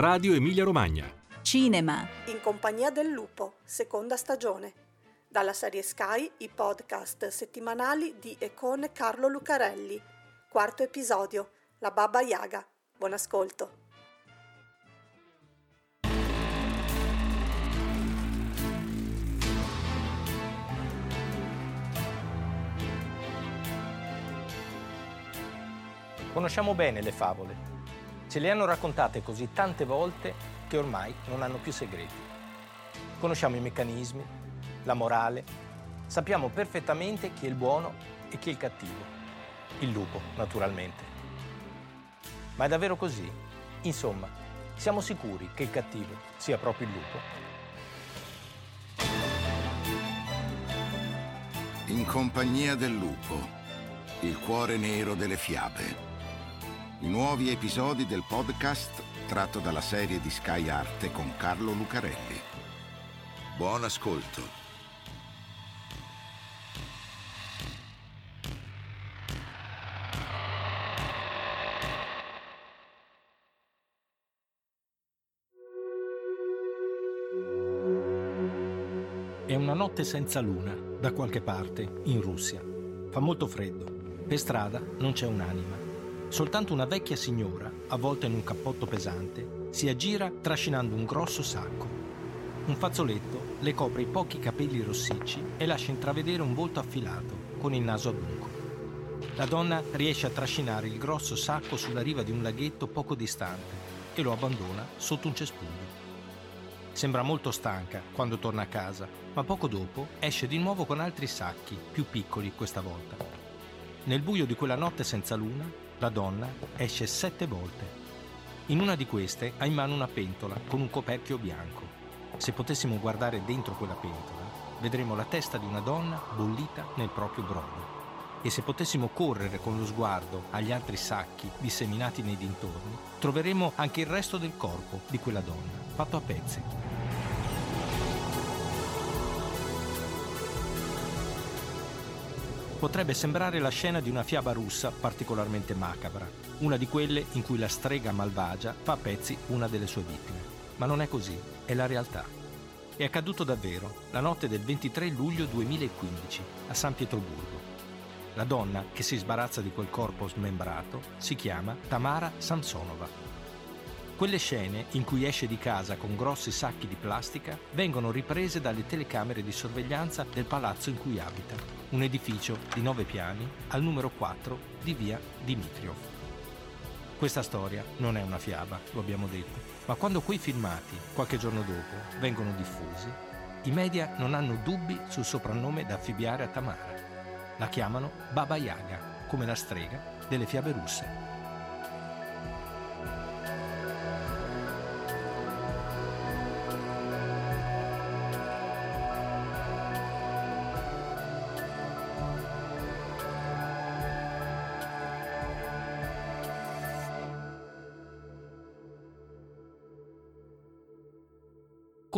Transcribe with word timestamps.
Radio 0.00 0.32
Emilia 0.32 0.62
Romagna. 0.62 1.12
Cinema. 1.42 2.06
In 2.26 2.40
compagnia 2.40 2.88
del 2.90 3.08
lupo, 3.08 3.54
seconda 3.64 4.16
stagione. 4.16 4.72
Dalla 5.26 5.52
serie 5.52 5.82
Sky, 5.82 6.30
i 6.36 6.48
podcast 6.48 7.26
settimanali 7.26 8.14
di 8.20 8.36
e 8.38 8.54
con 8.54 8.88
Carlo 8.92 9.26
Lucarelli. 9.26 10.00
Quarto 10.48 10.84
episodio, 10.84 11.50
La 11.78 11.90
Baba 11.90 12.20
Yaga. 12.20 12.64
Buon 12.96 13.12
ascolto. 13.12 13.72
Conosciamo 26.32 26.76
bene 26.76 27.02
le 27.02 27.10
favole. 27.10 27.77
Ce 28.28 28.38
le 28.40 28.50
hanno 28.50 28.66
raccontate 28.66 29.22
così 29.22 29.52
tante 29.54 29.86
volte 29.86 30.34
che 30.68 30.76
ormai 30.76 31.14
non 31.28 31.40
hanno 31.42 31.56
più 31.56 31.72
segreti. 31.72 32.12
Conosciamo 33.18 33.56
i 33.56 33.60
meccanismi, 33.60 34.22
la 34.84 34.92
morale, 34.92 35.44
sappiamo 36.06 36.50
perfettamente 36.50 37.32
chi 37.32 37.46
è 37.46 37.48
il 37.48 37.54
buono 37.54 37.94
e 38.28 38.38
chi 38.38 38.50
è 38.50 38.52
il 38.52 38.58
cattivo. 38.58 39.16
Il 39.78 39.90
lupo, 39.92 40.20
naturalmente. 40.36 41.02
Ma 42.56 42.66
è 42.66 42.68
davvero 42.68 42.96
così? 42.96 43.30
Insomma, 43.82 44.28
siamo 44.74 45.00
sicuri 45.00 45.48
che 45.54 45.62
il 45.62 45.70
cattivo 45.70 46.14
sia 46.36 46.58
proprio 46.58 46.86
il 46.86 46.92
lupo? 46.92 47.18
In 51.86 52.04
compagnia 52.04 52.74
del 52.74 52.92
lupo, 52.92 53.48
il 54.20 54.38
cuore 54.38 54.76
nero 54.76 55.14
delle 55.14 55.38
fiabe 55.38 56.07
i 57.00 57.08
nuovi 57.08 57.48
episodi 57.50 58.06
del 58.06 58.24
podcast 58.26 59.02
tratto 59.28 59.60
dalla 59.60 59.80
serie 59.80 60.20
di 60.20 60.30
Sky 60.30 60.68
Arte 60.68 61.12
con 61.12 61.32
Carlo 61.36 61.72
Lucarelli. 61.72 62.40
Buon 63.56 63.84
ascolto. 63.84 64.56
È 79.46 79.54
una 79.54 79.74
notte 79.74 80.02
senza 80.02 80.40
luna, 80.40 80.74
da 80.74 81.12
qualche 81.12 81.40
parte, 81.40 82.00
in 82.04 82.20
Russia. 82.20 82.60
Fa 83.10 83.20
molto 83.20 83.46
freddo. 83.46 83.84
Per 84.26 84.38
strada 84.38 84.82
non 84.98 85.12
c'è 85.12 85.26
un'anima. 85.26 85.87
Soltanto 86.30 86.74
una 86.74 86.84
vecchia 86.84 87.16
signora, 87.16 87.72
avvolta 87.88 88.26
in 88.26 88.34
un 88.34 88.44
cappotto 88.44 88.84
pesante, 88.84 89.68
si 89.70 89.88
aggira 89.88 90.30
trascinando 90.30 90.94
un 90.94 91.06
grosso 91.06 91.42
sacco. 91.42 91.86
Un 92.66 92.76
fazzoletto 92.76 93.56
le 93.60 93.72
copre 93.72 94.02
i 94.02 94.06
pochi 94.06 94.38
capelli 94.38 94.82
rossicci 94.82 95.42
e 95.56 95.64
lascia 95.64 95.90
intravedere 95.90 96.42
un 96.42 96.52
volto 96.52 96.80
affilato, 96.80 97.34
con 97.58 97.72
il 97.72 97.80
naso 97.80 98.10
adunco. 98.10 98.46
La 99.36 99.46
donna 99.46 99.82
riesce 99.92 100.26
a 100.26 100.30
trascinare 100.30 100.86
il 100.88 100.98
grosso 100.98 101.34
sacco 101.34 101.78
sulla 101.78 102.02
riva 102.02 102.22
di 102.22 102.30
un 102.30 102.42
laghetto 102.42 102.86
poco 102.86 103.14
distante 103.14 103.96
e 104.14 104.20
lo 104.20 104.32
abbandona 104.32 104.86
sotto 104.96 105.28
un 105.28 105.34
cespuglio. 105.34 105.96
Sembra 106.92 107.22
molto 107.22 107.50
stanca 107.50 108.02
quando 108.12 108.36
torna 108.36 108.62
a 108.62 108.66
casa, 108.66 109.08
ma 109.32 109.44
poco 109.44 109.66
dopo 109.66 110.08
esce 110.18 110.46
di 110.46 110.58
nuovo 110.58 110.84
con 110.84 111.00
altri 111.00 111.26
sacchi, 111.26 111.78
più 111.90 112.04
piccoli 112.04 112.52
questa 112.54 112.82
volta. 112.82 113.16
Nel 114.04 114.20
buio 114.20 114.44
di 114.44 114.54
quella 114.54 114.76
notte 114.76 115.04
senza 115.04 115.34
luna, 115.34 115.86
la 115.98 116.08
donna 116.10 116.48
esce 116.76 117.06
sette 117.06 117.46
volte. 117.46 118.06
In 118.66 118.80
una 118.80 118.94
di 118.94 119.06
queste 119.06 119.54
ha 119.58 119.66
in 119.66 119.74
mano 119.74 119.94
una 119.94 120.06
pentola 120.06 120.54
con 120.68 120.80
un 120.80 120.90
coperchio 120.90 121.38
bianco. 121.38 121.82
Se 122.36 122.52
potessimo 122.52 122.98
guardare 122.98 123.42
dentro 123.44 123.74
quella 123.74 123.94
pentola, 123.94 124.42
vedremo 124.80 125.16
la 125.16 125.24
testa 125.24 125.58
di 125.58 125.66
una 125.66 125.80
donna 125.80 126.20
bollita 126.36 126.86
nel 126.96 127.08
proprio 127.08 127.44
brodo. 127.44 127.96
E 128.42 128.50
se 128.50 128.62
potessimo 128.62 129.08
correre 129.08 129.58
con 129.58 129.76
lo 129.76 129.84
sguardo 129.84 130.44
agli 130.50 130.70
altri 130.70 130.96
sacchi 130.96 131.50
disseminati 131.58 132.22
nei 132.22 132.36
dintorni, 132.36 132.96
troveremo 133.18 133.72
anche 133.74 134.02
il 134.02 134.06
resto 134.06 134.38
del 134.38 134.56
corpo 134.56 135.00
di 135.08 135.18
quella 135.18 135.40
donna, 135.40 135.82
fatto 135.94 136.16
a 136.16 136.20
pezzi. 136.20 136.87
Potrebbe 142.78 143.12
sembrare 143.12 143.58
la 143.58 143.70
scena 143.70 144.00
di 144.00 144.08
una 144.08 144.22
fiaba 144.22 144.52
russa 144.52 144.92
particolarmente 144.92 145.74
macabra, 145.74 146.30
una 146.58 146.76
di 146.76 146.86
quelle 146.86 147.24
in 147.32 147.42
cui 147.42 147.58
la 147.58 147.66
strega 147.66 148.12
malvagia 148.12 148.72
fa 148.80 148.92
a 148.92 148.96
pezzi 148.96 149.36
una 149.48 149.66
delle 149.66 149.88
sue 149.88 150.02
vittime. 150.02 150.38
Ma 150.76 150.86
non 150.86 151.02
è 151.02 151.08
così, 151.08 151.36
è 151.64 151.74
la 151.74 151.86
realtà. 151.86 152.24
È 152.96 153.02
accaduto 153.02 153.42
davvero 153.42 154.02
la 154.12 154.20
notte 154.20 154.46
del 154.46 154.60
23 154.60 155.08
luglio 155.08 155.46
2015 155.46 156.42
a 156.68 156.74
San 156.74 156.94
Pietroburgo. 156.94 157.58
La 158.34 158.44
donna 158.44 158.84
che 158.92 159.02
si 159.02 159.16
sbarazza 159.16 159.60
di 159.60 159.72
quel 159.72 159.90
corpo 159.90 160.28
smembrato 160.28 161.00
si 161.16 161.34
chiama 161.34 161.76
Tamara 161.88 162.30
Samsonova. 162.38 163.27
Quelle 164.18 164.38
scene 164.38 164.86
in 164.94 165.04
cui 165.04 165.24
esce 165.24 165.46
di 165.46 165.58
casa 165.58 165.94
con 165.94 166.16
grossi 166.16 166.50
sacchi 166.50 166.88
di 166.88 166.96
plastica 166.96 167.56
vengono 167.70 168.10
riprese 168.10 168.60
dalle 168.60 168.84
telecamere 168.84 169.44
di 169.44 169.52
sorveglianza 169.52 170.26
del 170.34 170.44
palazzo 170.44 170.90
in 170.90 170.98
cui 170.98 171.20
abita, 171.20 171.54
un 171.90 172.02
edificio 172.02 172.58
di 172.74 172.82
nove 172.82 173.04
piani 173.04 173.48
al 173.68 173.80
numero 173.80 174.10
4 174.10 174.58
di 174.82 174.92
via 174.94 175.20
Dimitriov. 175.44 175.94
Questa 177.16 177.42
storia 177.42 177.84
non 177.98 178.16
è 178.16 178.22
una 178.22 178.38
fiaba, 178.38 178.80
lo 178.90 178.98
abbiamo 178.98 179.28
detto, 179.28 179.60
ma 179.86 179.94
quando 179.94 180.20
quei 180.20 180.38
filmati, 180.38 180.98
qualche 181.14 181.38
giorno 181.38 181.60
dopo, 181.60 182.18
vengono 182.18 182.52
diffusi, 182.56 183.06
i 183.62 183.70
media 183.70 184.16
non 184.16 184.34
hanno 184.34 184.58
dubbi 184.64 184.98
sul 185.06 185.24
soprannome 185.24 185.86
da 185.86 185.94
affibbiare 185.94 186.42
a 186.42 186.48
Tamara. 186.48 186.92
La 187.56 187.68
chiamano 187.68 188.10
Baba 188.32 188.56
Yaga, 188.56 189.26
come 189.28 189.46
la 189.46 189.54
strega 189.54 190.02
delle 190.28 190.46
fiabe 190.46 190.72
russe. 190.72 191.27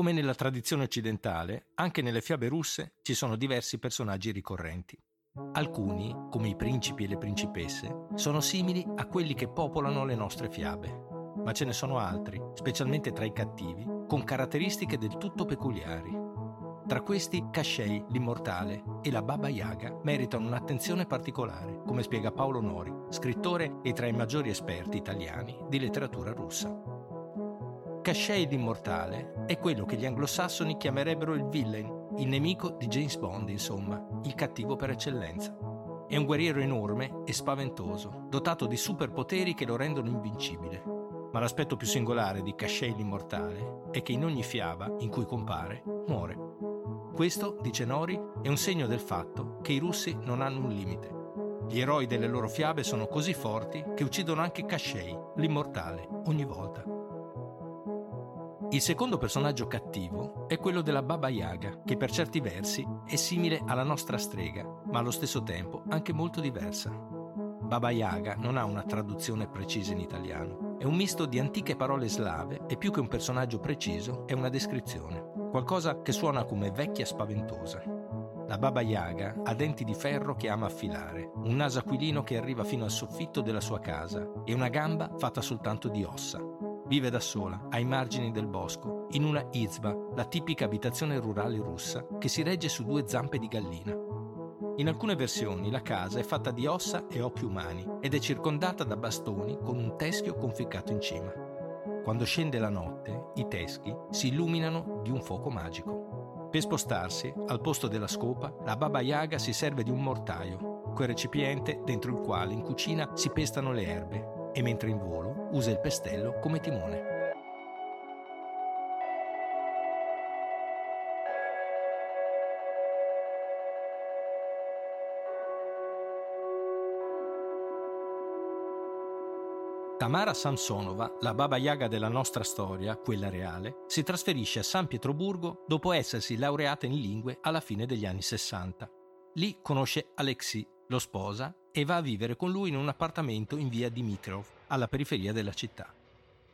Come 0.01 0.13
nella 0.13 0.35
tradizione 0.35 0.85
occidentale, 0.85 1.73
anche 1.75 2.01
nelle 2.01 2.23
fiabe 2.23 2.49
russe 2.49 2.95
ci 3.03 3.13
sono 3.13 3.37
diversi 3.37 3.79
personaggi 3.79 4.31
ricorrenti. 4.31 4.99
Alcuni, 5.53 6.17
come 6.31 6.49
i 6.49 6.57
principi 6.57 7.05
e 7.05 7.09
le 7.09 7.19
principesse, 7.19 8.07
sono 8.15 8.41
simili 8.41 8.83
a 8.97 9.05
quelli 9.05 9.35
che 9.35 9.51
popolano 9.51 10.07
le 10.07 10.15
nostre 10.15 10.49
fiabe, 10.49 10.89
ma 11.45 11.53
ce 11.53 11.67
ne 11.67 11.75
sono 11.75 11.99
altri, 11.99 12.41
specialmente 12.55 13.13
tra 13.13 13.27
i 13.27 13.33
cattivi, 13.35 13.85
con 14.09 14.25
caratteristiche 14.25 14.97
del 14.97 15.19
tutto 15.19 15.45
peculiari. 15.45 16.17
Tra 16.87 17.03
questi 17.03 17.49
Kashei, 17.51 18.03
l'immortale, 18.09 18.83
e 19.03 19.11
la 19.11 19.21
Baba 19.21 19.51
Yaga 19.51 20.01
meritano 20.03 20.47
un'attenzione 20.47 21.05
particolare, 21.05 21.83
come 21.87 22.03
spiega 22.03 22.33
Paolo 22.33 22.63
Nori, 22.63 22.91
scrittore 23.11 23.81
e 23.83 23.93
tra 23.93 24.07
i 24.07 24.13
maggiori 24.13 24.49
esperti 24.49 24.97
italiani 24.97 25.59
di 25.69 25.79
letteratura 25.79 26.33
russa. 26.33 27.00
Cachet 28.03 28.51
l'immortale 28.51 29.45
è 29.45 29.59
quello 29.59 29.85
che 29.85 29.97
gli 29.97 30.07
anglosassoni 30.07 30.79
chiamerebbero 30.79 31.35
il 31.35 31.45
villain, 31.45 32.09
il 32.17 32.29
nemico 32.29 32.71
di 32.71 32.87
James 32.87 33.17
Bond, 33.19 33.51
insomma, 33.51 34.03
il 34.23 34.35
cattivo 34.35 34.75
per 34.75 34.89
eccellenza. 34.89 35.55
È 36.09 36.17
un 36.17 36.25
guerriero 36.25 36.61
enorme 36.61 37.23
e 37.27 37.35
spaventoso, 37.35 38.25
dotato 38.29 38.65
di 38.65 38.79
superpoteri 38.79 39.53
che 39.53 39.67
lo 39.67 39.77
rendono 39.77 40.09
invincibile. 40.09 40.83
Ma 41.31 41.41
l'aspetto 41.41 41.77
più 41.77 41.87
singolare 41.87 42.43
di 42.43 42.55
Cachet 42.55 42.97
l'immortale 42.97 43.83
è 43.91 44.01
che 44.01 44.13
in 44.13 44.25
ogni 44.25 44.43
fiaba 44.43 44.97
in 45.01 45.11
cui 45.11 45.27
compare 45.27 45.83
muore. 46.07 46.39
Questo, 47.15 47.59
dice 47.61 47.85
Nori, 47.85 48.19
è 48.41 48.49
un 48.49 48.57
segno 48.57 48.87
del 48.87 49.01
fatto 49.01 49.59
che 49.61 49.73
i 49.73 49.79
russi 49.79 50.17
non 50.23 50.41
hanno 50.41 50.65
un 50.65 50.71
limite. 50.71 51.19
Gli 51.69 51.79
eroi 51.79 52.07
delle 52.07 52.27
loro 52.27 52.49
fiabe 52.49 52.83
sono 52.83 53.07
così 53.07 53.35
forti 53.35 53.85
che 53.95 54.05
uccidono 54.05 54.41
anche 54.41 54.65
Cachet, 54.65 55.33
l'immortale, 55.37 56.09
ogni 56.25 56.45
volta. 56.45 57.00
Il 58.73 58.81
secondo 58.81 59.19
personaggio 59.19 59.67
cattivo 59.67 60.47
è 60.47 60.57
quello 60.57 60.81
della 60.81 61.03
Baba 61.03 61.29
Yaga, 61.29 61.83
che 61.85 61.97
per 61.97 62.13
certi 62.13 62.39
versi 62.39 62.87
è 63.05 63.17
simile 63.17 63.61
alla 63.67 63.83
nostra 63.83 64.17
strega, 64.17 64.65
ma 64.85 65.01
allo 65.01 65.11
stesso 65.11 65.43
tempo 65.43 65.83
anche 65.89 66.13
molto 66.13 66.41
diversa. 66.41 66.89
Baba 66.91 67.91
Yaga 67.91 68.37
non 68.37 68.57
ha 68.57 68.65
una 68.65 68.85
traduzione 68.85 69.49
precisa 69.49 69.93
in 69.93 69.99
italiano, 69.99 70.77
è 70.79 70.85
un 70.85 70.95
misto 70.95 71.27
di 71.27 71.41
antiche 71.41 71.75
parole 71.75 72.09
slave 72.09 72.61
e 72.69 72.77
più 72.77 72.93
che 72.93 73.01
un 73.01 73.09
personaggio 73.09 73.59
preciso 73.59 74.25
è 74.29 74.35
una 74.35 74.49
descrizione, 74.49 75.49
qualcosa 75.51 76.01
che 76.01 76.13
suona 76.13 76.45
come 76.45 76.71
vecchia 76.71 77.05
spaventosa. 77.05 77.83
La 78.47 78.57
Baba 78.57 78.83
Yaga 78.83 79.35
ha 79.43 79.55
denti 79.55 79.83
di 79.83 79.95
ferro 79.95 80.37
che 80.37 80.49
ama 80.49 80.67
affilare, 80.67 81.29
un 81.35 81.57
naso 81.57 81.81
aquilino 81.81 82.23
che 82.23 82.37
arriva 82.37 82.63
fino 82.63 82.85
al 82.85 82.91
soffitto 82.93 83.41
della 83.41 83.61
sua 83.61 83.81
casa 83.81 84.31
e 84.45 84.55
una 84.55 84.69
gamba 84.69 85.11
fatta 85.19 85.41
soltanto 85.41 85.89
di 85.89 86.05
ossa. 86.05 86.50
Vive 86.91 87.09
da 87.09 87.21
sola, 87.21 87.69
ai 87.71 87.85
margini 87.85 88.33
del 88.33 88.49
bosco, 88.49 89.07
in 89.11 89.23
una 89.23 89.47
izba, 89.53 89.97
la 90.17 90.25
tipica 90.25 90.65
abitazione 90.65 91.21
rurale 91.21 91.57
russa, 91.59 92.05
che 92.19 92.27
si 92.27 92.43
regge 92.43 92.69
su 92.69 92.85
due 92.85 93.07
zampe 93.07 93.39
di 93.39 93.47
gallina. 93.47 93.97
In 94.75 94.89
alcune 94.89 95.15
versioni 95.15 95.71
la 95.71 95.83
casa 95.83 96.19
è 96.19 96.25
fatta 96.25 96.51
di 96.51 96.67
ossa 96.67 97.07
e 97.09 97.21
occhi 97.21 97.45
umani 97.45 97.87
ed 98.01 98.13
è 98.13 98.19
circondata 98.19 98.83
da 98.83 98.97
bastoni 98.97 99.57
con 99.63 99.79
un 99.79 99.97
teschio 99.97 100.35
conficcato 100.35 100.91
in 100.91 101.01
cima. 101.01 101.33
Quando 102.03 102.25
scende 102.25 102.59
la 102.59 102.71
notte, 102.71 103.27
i 103.35 103.47
teschi 103.47 103.95
si 104.11 104.27
illuminano 104.29 104.99
di 105.05 105.11
un 105.11 105.23
fuoco 105.23 105.49
magico. 105.49 106.49
Per 106.51 106.61
spostarsi, 106.61 107.33
al 107.47 107.61
posto 107.61 107.87
della 107.87 108.09
scopa, 108.09 108.53
la 108.65 108.75
Baba 108.75 109.01
Yaga 109.01 109.39
si 109.39 109.53
serve 109.53 109.85
di 109.85 109.93
un 109.93 110.03
mortaio, 110.03 110.91
quel 110.93 111.07
recipiente 111.07 111.83
dentro 111.85 112.11
il 112.11 112.19
quale 112.19 112.53
in 112.53 112.63
cucina 112.63 113.13
si 113.15 113.31
pestano 113.31 113.71
le 113.71 113.87
erbe 113.87 114.51
e 114.53 114.61
mentre 114.61 114.91
in 114.91 114.99
volo 114.99 115.40
usa 115.51 115.71
il 115.71 115.81
pestello 115.81 116.39
come 116.39 116.61
timone. 116.61 117.11
Tamara 130.01 130.33
Samsonova, 130.33 131.19
la 131.21 131.35
Baba 131.35 131.59
Yaga 131.59 131.87
della 131.87 132.09
nostra 132.09 132.43
storia, 132.43 132.97
quella 132.97 133.29
reale, 133.29 133.85
si 133.87 134.03
trasferisce 134.03 134.61
a 134.61 134.63
San 134.63 134.87
Pietroburgo 134.87 135.65
dopo 135.67 135.93
essersi 135.93 136.39
laureata 136.39 136.87
in 136.87 136.95
lingue 136.95 137.37
alla 137.43 137.61
fine 137.61 137.85
degli 137.85 138.07
anni 138.07 138.23
60. 138.23 138.91
Lì 139.35 139.59
conosce 139.61 140.13
Alexei, 140.15 140.67
lo 140.89 140.99
sposa 140.99 141.55
e 141.71 141.85
va 141.85 141.97
a 141.97 142.01
vivere 142.01 142.35
con 142.35 142.51
lui 142.51 142.71
in 142.71 142.77
un 142.77 142.89
appartamento 142.89 143.59
in 143.59 143.69
via 143.69 143.91
Dimitrov, 143.91 144.45
alla 144.71 144.89
periferia 144.89 145.33
della 145.33 145.53
città. 145.53 145.93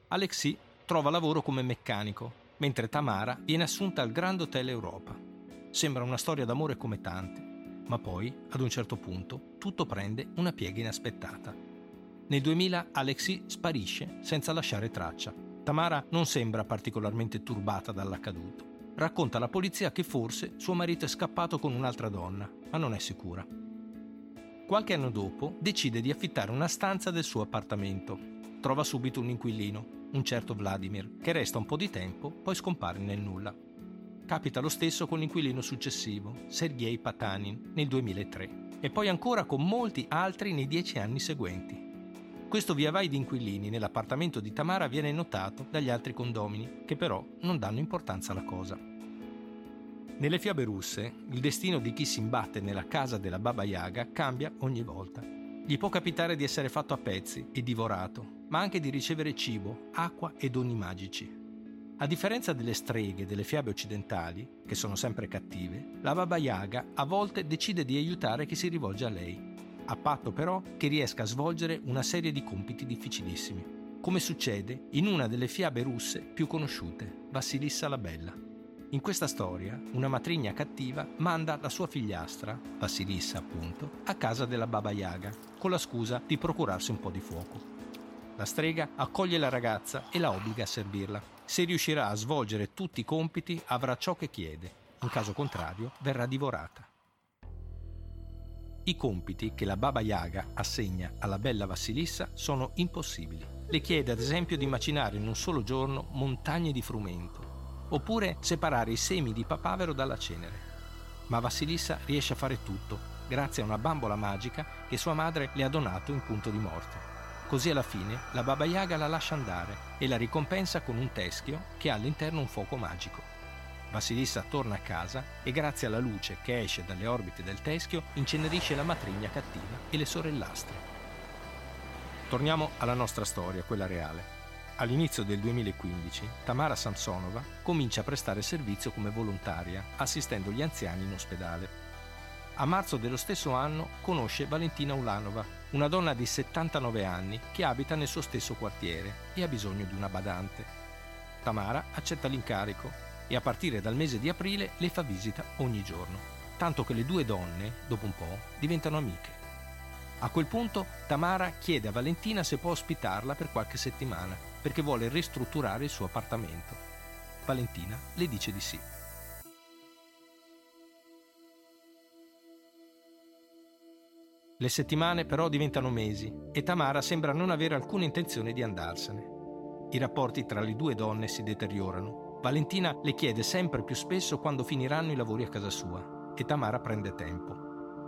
Alexei 0.08 0.56
trova 0.84 1.10
lavoro 1.10 1.42
come 1.42 1.62
meccanico, 1.62 2.44
mentre 2.58 2.88
Tamara 2.88 3.38
viene 3.42 3.64
assunta 3.64 4.02
al 4.02 4.12
Grand 4.12 4.40
Hotel 4.40 4.68
Europa. 4.68 5.14
Sembra 5.70 6.02
una 6.02 6.16
storia 6.16 6.44
d'amore 6.44 6.76
come 6.76 7.00
tante, 7.00 7.40
ma 7.86 7.98
poi, 7.98 8.34
ad 8.50 8.60
un 8.60 8.70
certo 8.70 8.96
punto, 8.96 9.56
tutto 9.58 9.84
prende 9.84 10.28
una 10.36 10.52
piega 10.52 10.80
inaspettata. 10.80 11.54
Nel 12.28 12.40
2000 12.40 12.88
Alexei 12.92 13.44
sparisce 13.46 14.18
senza 14.20 14.52
lasciare 14.52 14.90
traccia. 14.90 15.32
Tamara 15.62 16.04
non 16.10 16.26
sembra 16.26 16.64
particolarmente 16.64 17.42
turbata 17.42 17.92
dall'accaduto. 17.92 18.64
Racconta 18.96 19.36
alla 19.36 19.48
polizia 19.48 19.92
che 19.92 20.02
forse 20.02 20.54
suo 20.56 20.72
marito 20.72 21.04
è 21.04 21.08
scappato 21.08 21.58
con 21.58 21.74
un'altra 21.74 22.08
donna, 22.08 22.50
ma 22.70 22.78
non 22.78 22.94
è 22.94 22.98
sicura. 22.98 23.46
Qualche 24.66 24.94
anno 24.94 25.10
dopo 25.10 25.54
decide 25.60 26.00
di 26.00 26.10
affittare 26.10 26.50
una 26.50 26.66
stanza 26.66 27.12
del 27.12 27.22
suo 27.22 27.42
appartamento. 27.42 28.18
Trova 28.60 28.82
subito 28.82 29.20
un 29.20 29.28
inquilino, 29.28 30.08
un 30.10 30.24
certo 30.24 30.54
Vladimir, 30.54 31.18
che 31.22 31.30
resta 31.30 31.58
un 31.58 31.66
po' 31.66 31.76
di 31.76 31.88
tempo, 31.88 32.32
poi 32.32 32.56
scompare 32.56 32.98
nel 32.98 33.20
nulla. 33.20 33.54
Capita 34.26 34.58
lo 34.58 34.68
stesso 34.68 35.06
con 35.06 35.20
l'inquilino 35.20 35.60
successivo, 35.60 36.34
Sergei 36.48 36.98
Patanin, 36.98 37.70
nel 37.74 37.86
2003, 37.86 38.80
e 38.80 38.90
poi 38.90 39.06
ancora 39.06 39.44
con 39.44 39.64
molti 39.64 40.04
altri 40.08 40.52
nei 40.52 40.66
dieci 40.66 40.98
anni 40.98 41.20
seguenti. 41.20 41.80
Questo 42.48 42.74
via 42.74 42.90
vai 42.90 43.08
di 43.08 43.16
inquilini 43.16 43.70
nell'appartamento 43.70 44.40
di 44.40 44.52
Tamara 44.52 44.88
viene 44.88 45.12
notato 45.12 45.64
dagli 45.70 45.90
altri 45.90 46.12
condomini, 46.12 46.82
che 46.84 46.96
però 46.96 47.24
non 47.42 47.60
danno 47.60 47.78
importanza 47.78 48.32
alla 48.32 48.42
cosa. 48.42 48.76
Nelle 50.18 50.38
fiabe 50.38 50.64
russe, 50.64 51.12
il 51.30 51.40
destino 51.40 51.78
di 51.78 51.92
chi 51.92 52.06
si 52.06 52.20
imbatte 52.20 52.62
nella 52.62 52.86
casa 52.86 53.18
della 53.18 53.38
Baba 53.38 53.64
Yaga 53.64 54.12
cambia 54.12 54.50
ogni 54.60 54.82
volta. 54.82 55.20
Gli 55.22 55.76
può 55.76 55.90
capitare 55.90 56.36
di 56.36 56.44
essere 56.44 56.70
fatto 56.70 56.94
a 56.94 56.96
pezzi 56.96 57.48
e 57.52 57.62
divorato, 57.62 58.44
ma 58.48 58.60
anche 58.60 58.80
di 58.80 58.88
ricevere 58.88 59.34
cibo, 59.34 59.90
acqua 59.92 60.32
e 60.38 60.48
doni 60.48 60.74
magici. 60.74 61.30
A 61.98 62.06
differenza 62.06 62.54
delle 62.54 62.72
streghe 62.72 63.26
delle 63.26 63.44
fiabe 63.44 63.68
occidentali, 63.68 64.48
che 64.66 64.74
sono 64.74 64.94
sempre 64.94 65.28
cattive, 65.28 65.98
la 66.00 66.14
Baba 66.14 66.38
Yaga 66.38 66.92
a 66.94 67.04
volte 67.04 67.46
decide 67.46 67.84
di 67.84 67.98
aiutare 67.98 68.46
chi 68.46 68.54
si 68.54 68.68
rivolge 68.68 69.04
a 69.04 69.10
lei, 69.10 69.38
a 69.84 69.96
patto 69.96 70.32
però 70.32 70.62
che 70.78 70.88
riesca 70.88 71.24
a 71.24 71.26
svolgere 71.26 71.78
una 71.84 72.02
serie 72.02 72.32
di 72.32 72.42
compiti 72.42 72.86
difficilissimi, 72.86 73.98
come 74.00 74.18
succede 74.18 74.86
in 74.92 75.08
una 75.08 75.26
delle 75.26 75.46
fiabe 75.46 75.82
russe 75.82 76.20
più 76.20 76.46
conosciute, 76.46 77.26
Vassilissa 77.30 77.86
la 77.86 77.98
Bella. 77.98 78.45
In 78.90 79.00
questa 79.00 79.26
storia, 79.26 79.80
una 79.94 80.06
matrigna 80.06 80.52
cattiva 80.52 81.04
manda 81.16 81.58
la 81.60 81.68
sua 81.68 81.88
figliastra, 81.88 82.56
Vassilissa 82.78 83.38
appunto, 83.38 83.90
a 84.04 84.14
casa 84.14 84.44
della 84.44 84.68
Baba 84.68 84.92
Yaga, 84.92 85.32
con 85.58 85.72
la 85.72 85.78
scusa 85.78 86.22
di 86.24 86.38
procurarsi 86.38 86.92
un 86.92 87.00
po' 87.00 87.10
di 87.10 87.18
fuoco. 87.18 87.60
La 88.36 88.44
strega 88.44 88.90
accoglie 88.94 89.38
la 89.38 89.48
ragazza 89.48 90.08
e 90.10 90.20
la 90.20 90.30
obbliga 90.30 90.62
a 90.62 90.66
servirla. 90.66 91.20
Se 91.44 91.64
riuscirà 91.64 92.06
a 92.06 92.14
svolgere 92.14 92.74
tutti 92.74 93.00
i 93.00 93.04
compiti 93.04 93.60
avrà 93.66 93.96
ciò 93.96 94.14
che 94.14 94.30
chiede, 94.30 94.72
in 95.02 95.08
caso 95.08 95.32
contrario 95.32 95.90
verrà 95.98 96.26
divorata. 96.26 96.86
I 98.84 98.94
compiti 98.94 99.52
che 99.56 99.64
la 99.64 99.76
Baba 99.76 100.00
Yaga 100.00 100.46
assegna 100.54 101.14
alla 101.18 101.40
bella 101.40 101.66
Vassilissa 101.66 102.28
sono 102.34 102.70
impossibili. 102.74 103.44
Le 103.68 103.80
chiede 103.80 104.12
ad 104.12 104.20
esempio 104.20 104.56
di 104.56 104.66
macinare 104.66 105.16
in 105.16 105.26
un 105.26 105.34
solo 105.34 105.64
giorno 105.64 106.06
montagne 106.12 106.70
di 106.70 106.82
frumento, 106.82 107.45
oppure 107.88 108.36
separare 108.40 108.92
i 108.92 108.96
semi 108.96 109.32
di 109.32 109.44
papavero 109.44 109.92
dalla 109.92 110.18
cenere. 110.18 110.74
Ma 111.26 111.40
Vassilissa 111.40 111.98
riesce 112.04 112.32
a 112.32 112.36
fare 112.36 112.62
tutto, 112.62 112.98
grazie 113.28 113.62
a 113.62 113.66
una 113.66 113.78
bambola 113.78 114.16
magica 114.16 114.64
che 114.88 114.96
sua 114.96 115.14
madre 115.14 115.50
le 115.54 115.64
ha 115.64 115.68
donato 115.68 116.12
in 116.12 116.22
punto 116.22 116.50
di 116.50 116.58
morte. 116.58 117.14
Così 117.48 117.70
alla 117.70 117.82
fine 117.82 118.18
la 118.32 118.42
Baba 118.42 118.64
Yaga 118.64 118.96
la 118.96 119.06
lascia 119.06 119.34
andare 119.34 119.76
e 119.98 120.08
la 120.08 120.16
ricompensa 120.16 120.80
con 120.80 120.96
un 120.96 121.12
teschio 121.12 121.64
che 121.78 121.90
ha 121.90 121.94
all'interno 121.94 122.40
un 122.40 122.48
fuoco 122.48 122.76
magico. 122.76 123.34
Vassilissa 123.90 124.44
torna 124.48 124.74
a 124.74 124.80
casa 124.80 125.22
e 125.42 125.52
grazie 125.52 125.86
alla 125.86 125.98
luce 125.98 126.38
che 126.42 126.60
esce 126.60 126.84
dalle 126.84 127.06
orbite 127.06 127.42
del 127.42 127.62
teschio 127.62 128.02
incenerisce 128.14 128.74
la 128.74 128.82
matrigna 128.82 129.30
cattiva 129.30 129.78
e 129.90 129.96
le 129.96 130.04
sorellastre. 130.04 130.94
Torniamo 132.28 132.70
alla 132.78 132.94
nostra 132.94 133.24
storia, 133.24 133.62
quella 133.62 133.86
reale. 133.86 134.35
All'inizio 134.78 135.22
del 135.22 135.38
2015 135.38 136.28
Tamara 136.44 136.76
Samsonova 136.76 137.42
comincia 137.62 138.02
a 138.02 138.04
prestare 138.04 138.42
servizio 138.42 138.90
come 138.90 139.08
volontaria, 139.08 139.82
assistendo 139.96 140.50
gli 140.50 140.60
anziani 140.60 141.02
in 141.02 141.12
ospedale. 141.14 141.84
A 142.56 142.66
marzo 142.66 142.98
dello 142.98 143.16
stesso 143.16 143.52
anno 143.52 143.88
conosce 144.02 144.44
Valentina 144.44 144.92
Ulanova, 144.92 145.42
una 145.70 145.88
donna 145.88 146.12
di 146.12 146.26
79 146.26 147.06
anni 147.06 147.40
che 147.52 147.64
abita 147.64 147.94
nel 147.94 148.06
suo 148.06 148.20
stesso 148.20 148.52
quartiere 148.52 149.14
e 149.32 149.42
ha 149.42 149.48
bisogno 149.48 149.86
di 149.86 149.94
una 149.94 150.10
badante. 150.10 150.64
Tamara 151.42 151.86
accetta 151.94 152.28
l'incarico 152.28 152.92
e 153.28 153.34
a 153.34 153.40
partire 153.40 153.80
dal 153.80 153.96
mese 153.96 154.20
di 154.20 154.28
aprile 154.28 154.72
le 154.76 154.90
fa 154.90 155.00
visita 155.00 155.42
ogni 155.56 155.82
giorno, 155.82 156.18
tanto 156.58 156.84
che 156.84 156.92
le 156.92 157.06
due 157.06 157.24
donne, 157.24 157.72
dopo 157.88 158.04
un 158.04 158.14
po', 158.14 158.38
diventano 158.58 158.98
amiche. 158.98 159.45
A 160.20 160.30
quel 160.30 160.46
punto 160.46 160.86
Tamara 161.06 161.50
chiede 161.50 161.88
a 161.88 161.92
Valentina 161.92 162.42
se 162.42 162.56
può 162.56 162.70
ospitarla 162.70 163.34
per 163.34 163.50
qualche 163.52 163.76
settimana 163.76 164.36
perché 164.62 164.82
vuole 164.82 165.08
ristrutturare 165.08 165.84
il 165.84 165.90
suo 165.90 166.06
appartamento. 166.06 166.74
Valentina 167.44 167.98
le 168.14 168.26
dice 168.26 168.50
di 168.50 168.60
sì. 168.60 168.78
Le 174.58 174.68
settimane 174.70 175.26
però 175.26 175.50
diventano 175.50 175.90
mesi 175.90 176.32
e 176.50 176.62
Tamara 176.62 177.02
sembra 177.02 177.32
non 177.32 177.50
avere 177.50 177.74
alcuna 177.74 178.04
intenzione 178.04 178.52
di 178.52 178.62
andarsene. 178.62 179.34
I 179.90 179.98
rapporti 179.98 180.46
tra 180.46 180.60
le 180.60 180.74
due 180.74 180.94
donne 180.94 181.28
si 181.28 181.42
deteriorano. 181.42 182.40
Valentina 182.40 182.98
le 183.02 183.14
chiede 183.14 183.42
sempre 183.42 183.84
più 183.84 183.94
spesso 183.94 184.38
quando 184.38 184.64
finiranno 184.64 185.12
i 185.12 185.16
lavori 185.16 185.44
a 185.44 185.48
casa 185.48 185.70
sua 185.70 186.32
e 186.34 186.44
Tamara 186.44 186.80
prende 186.80 187.14
tempo. 187.14 187.65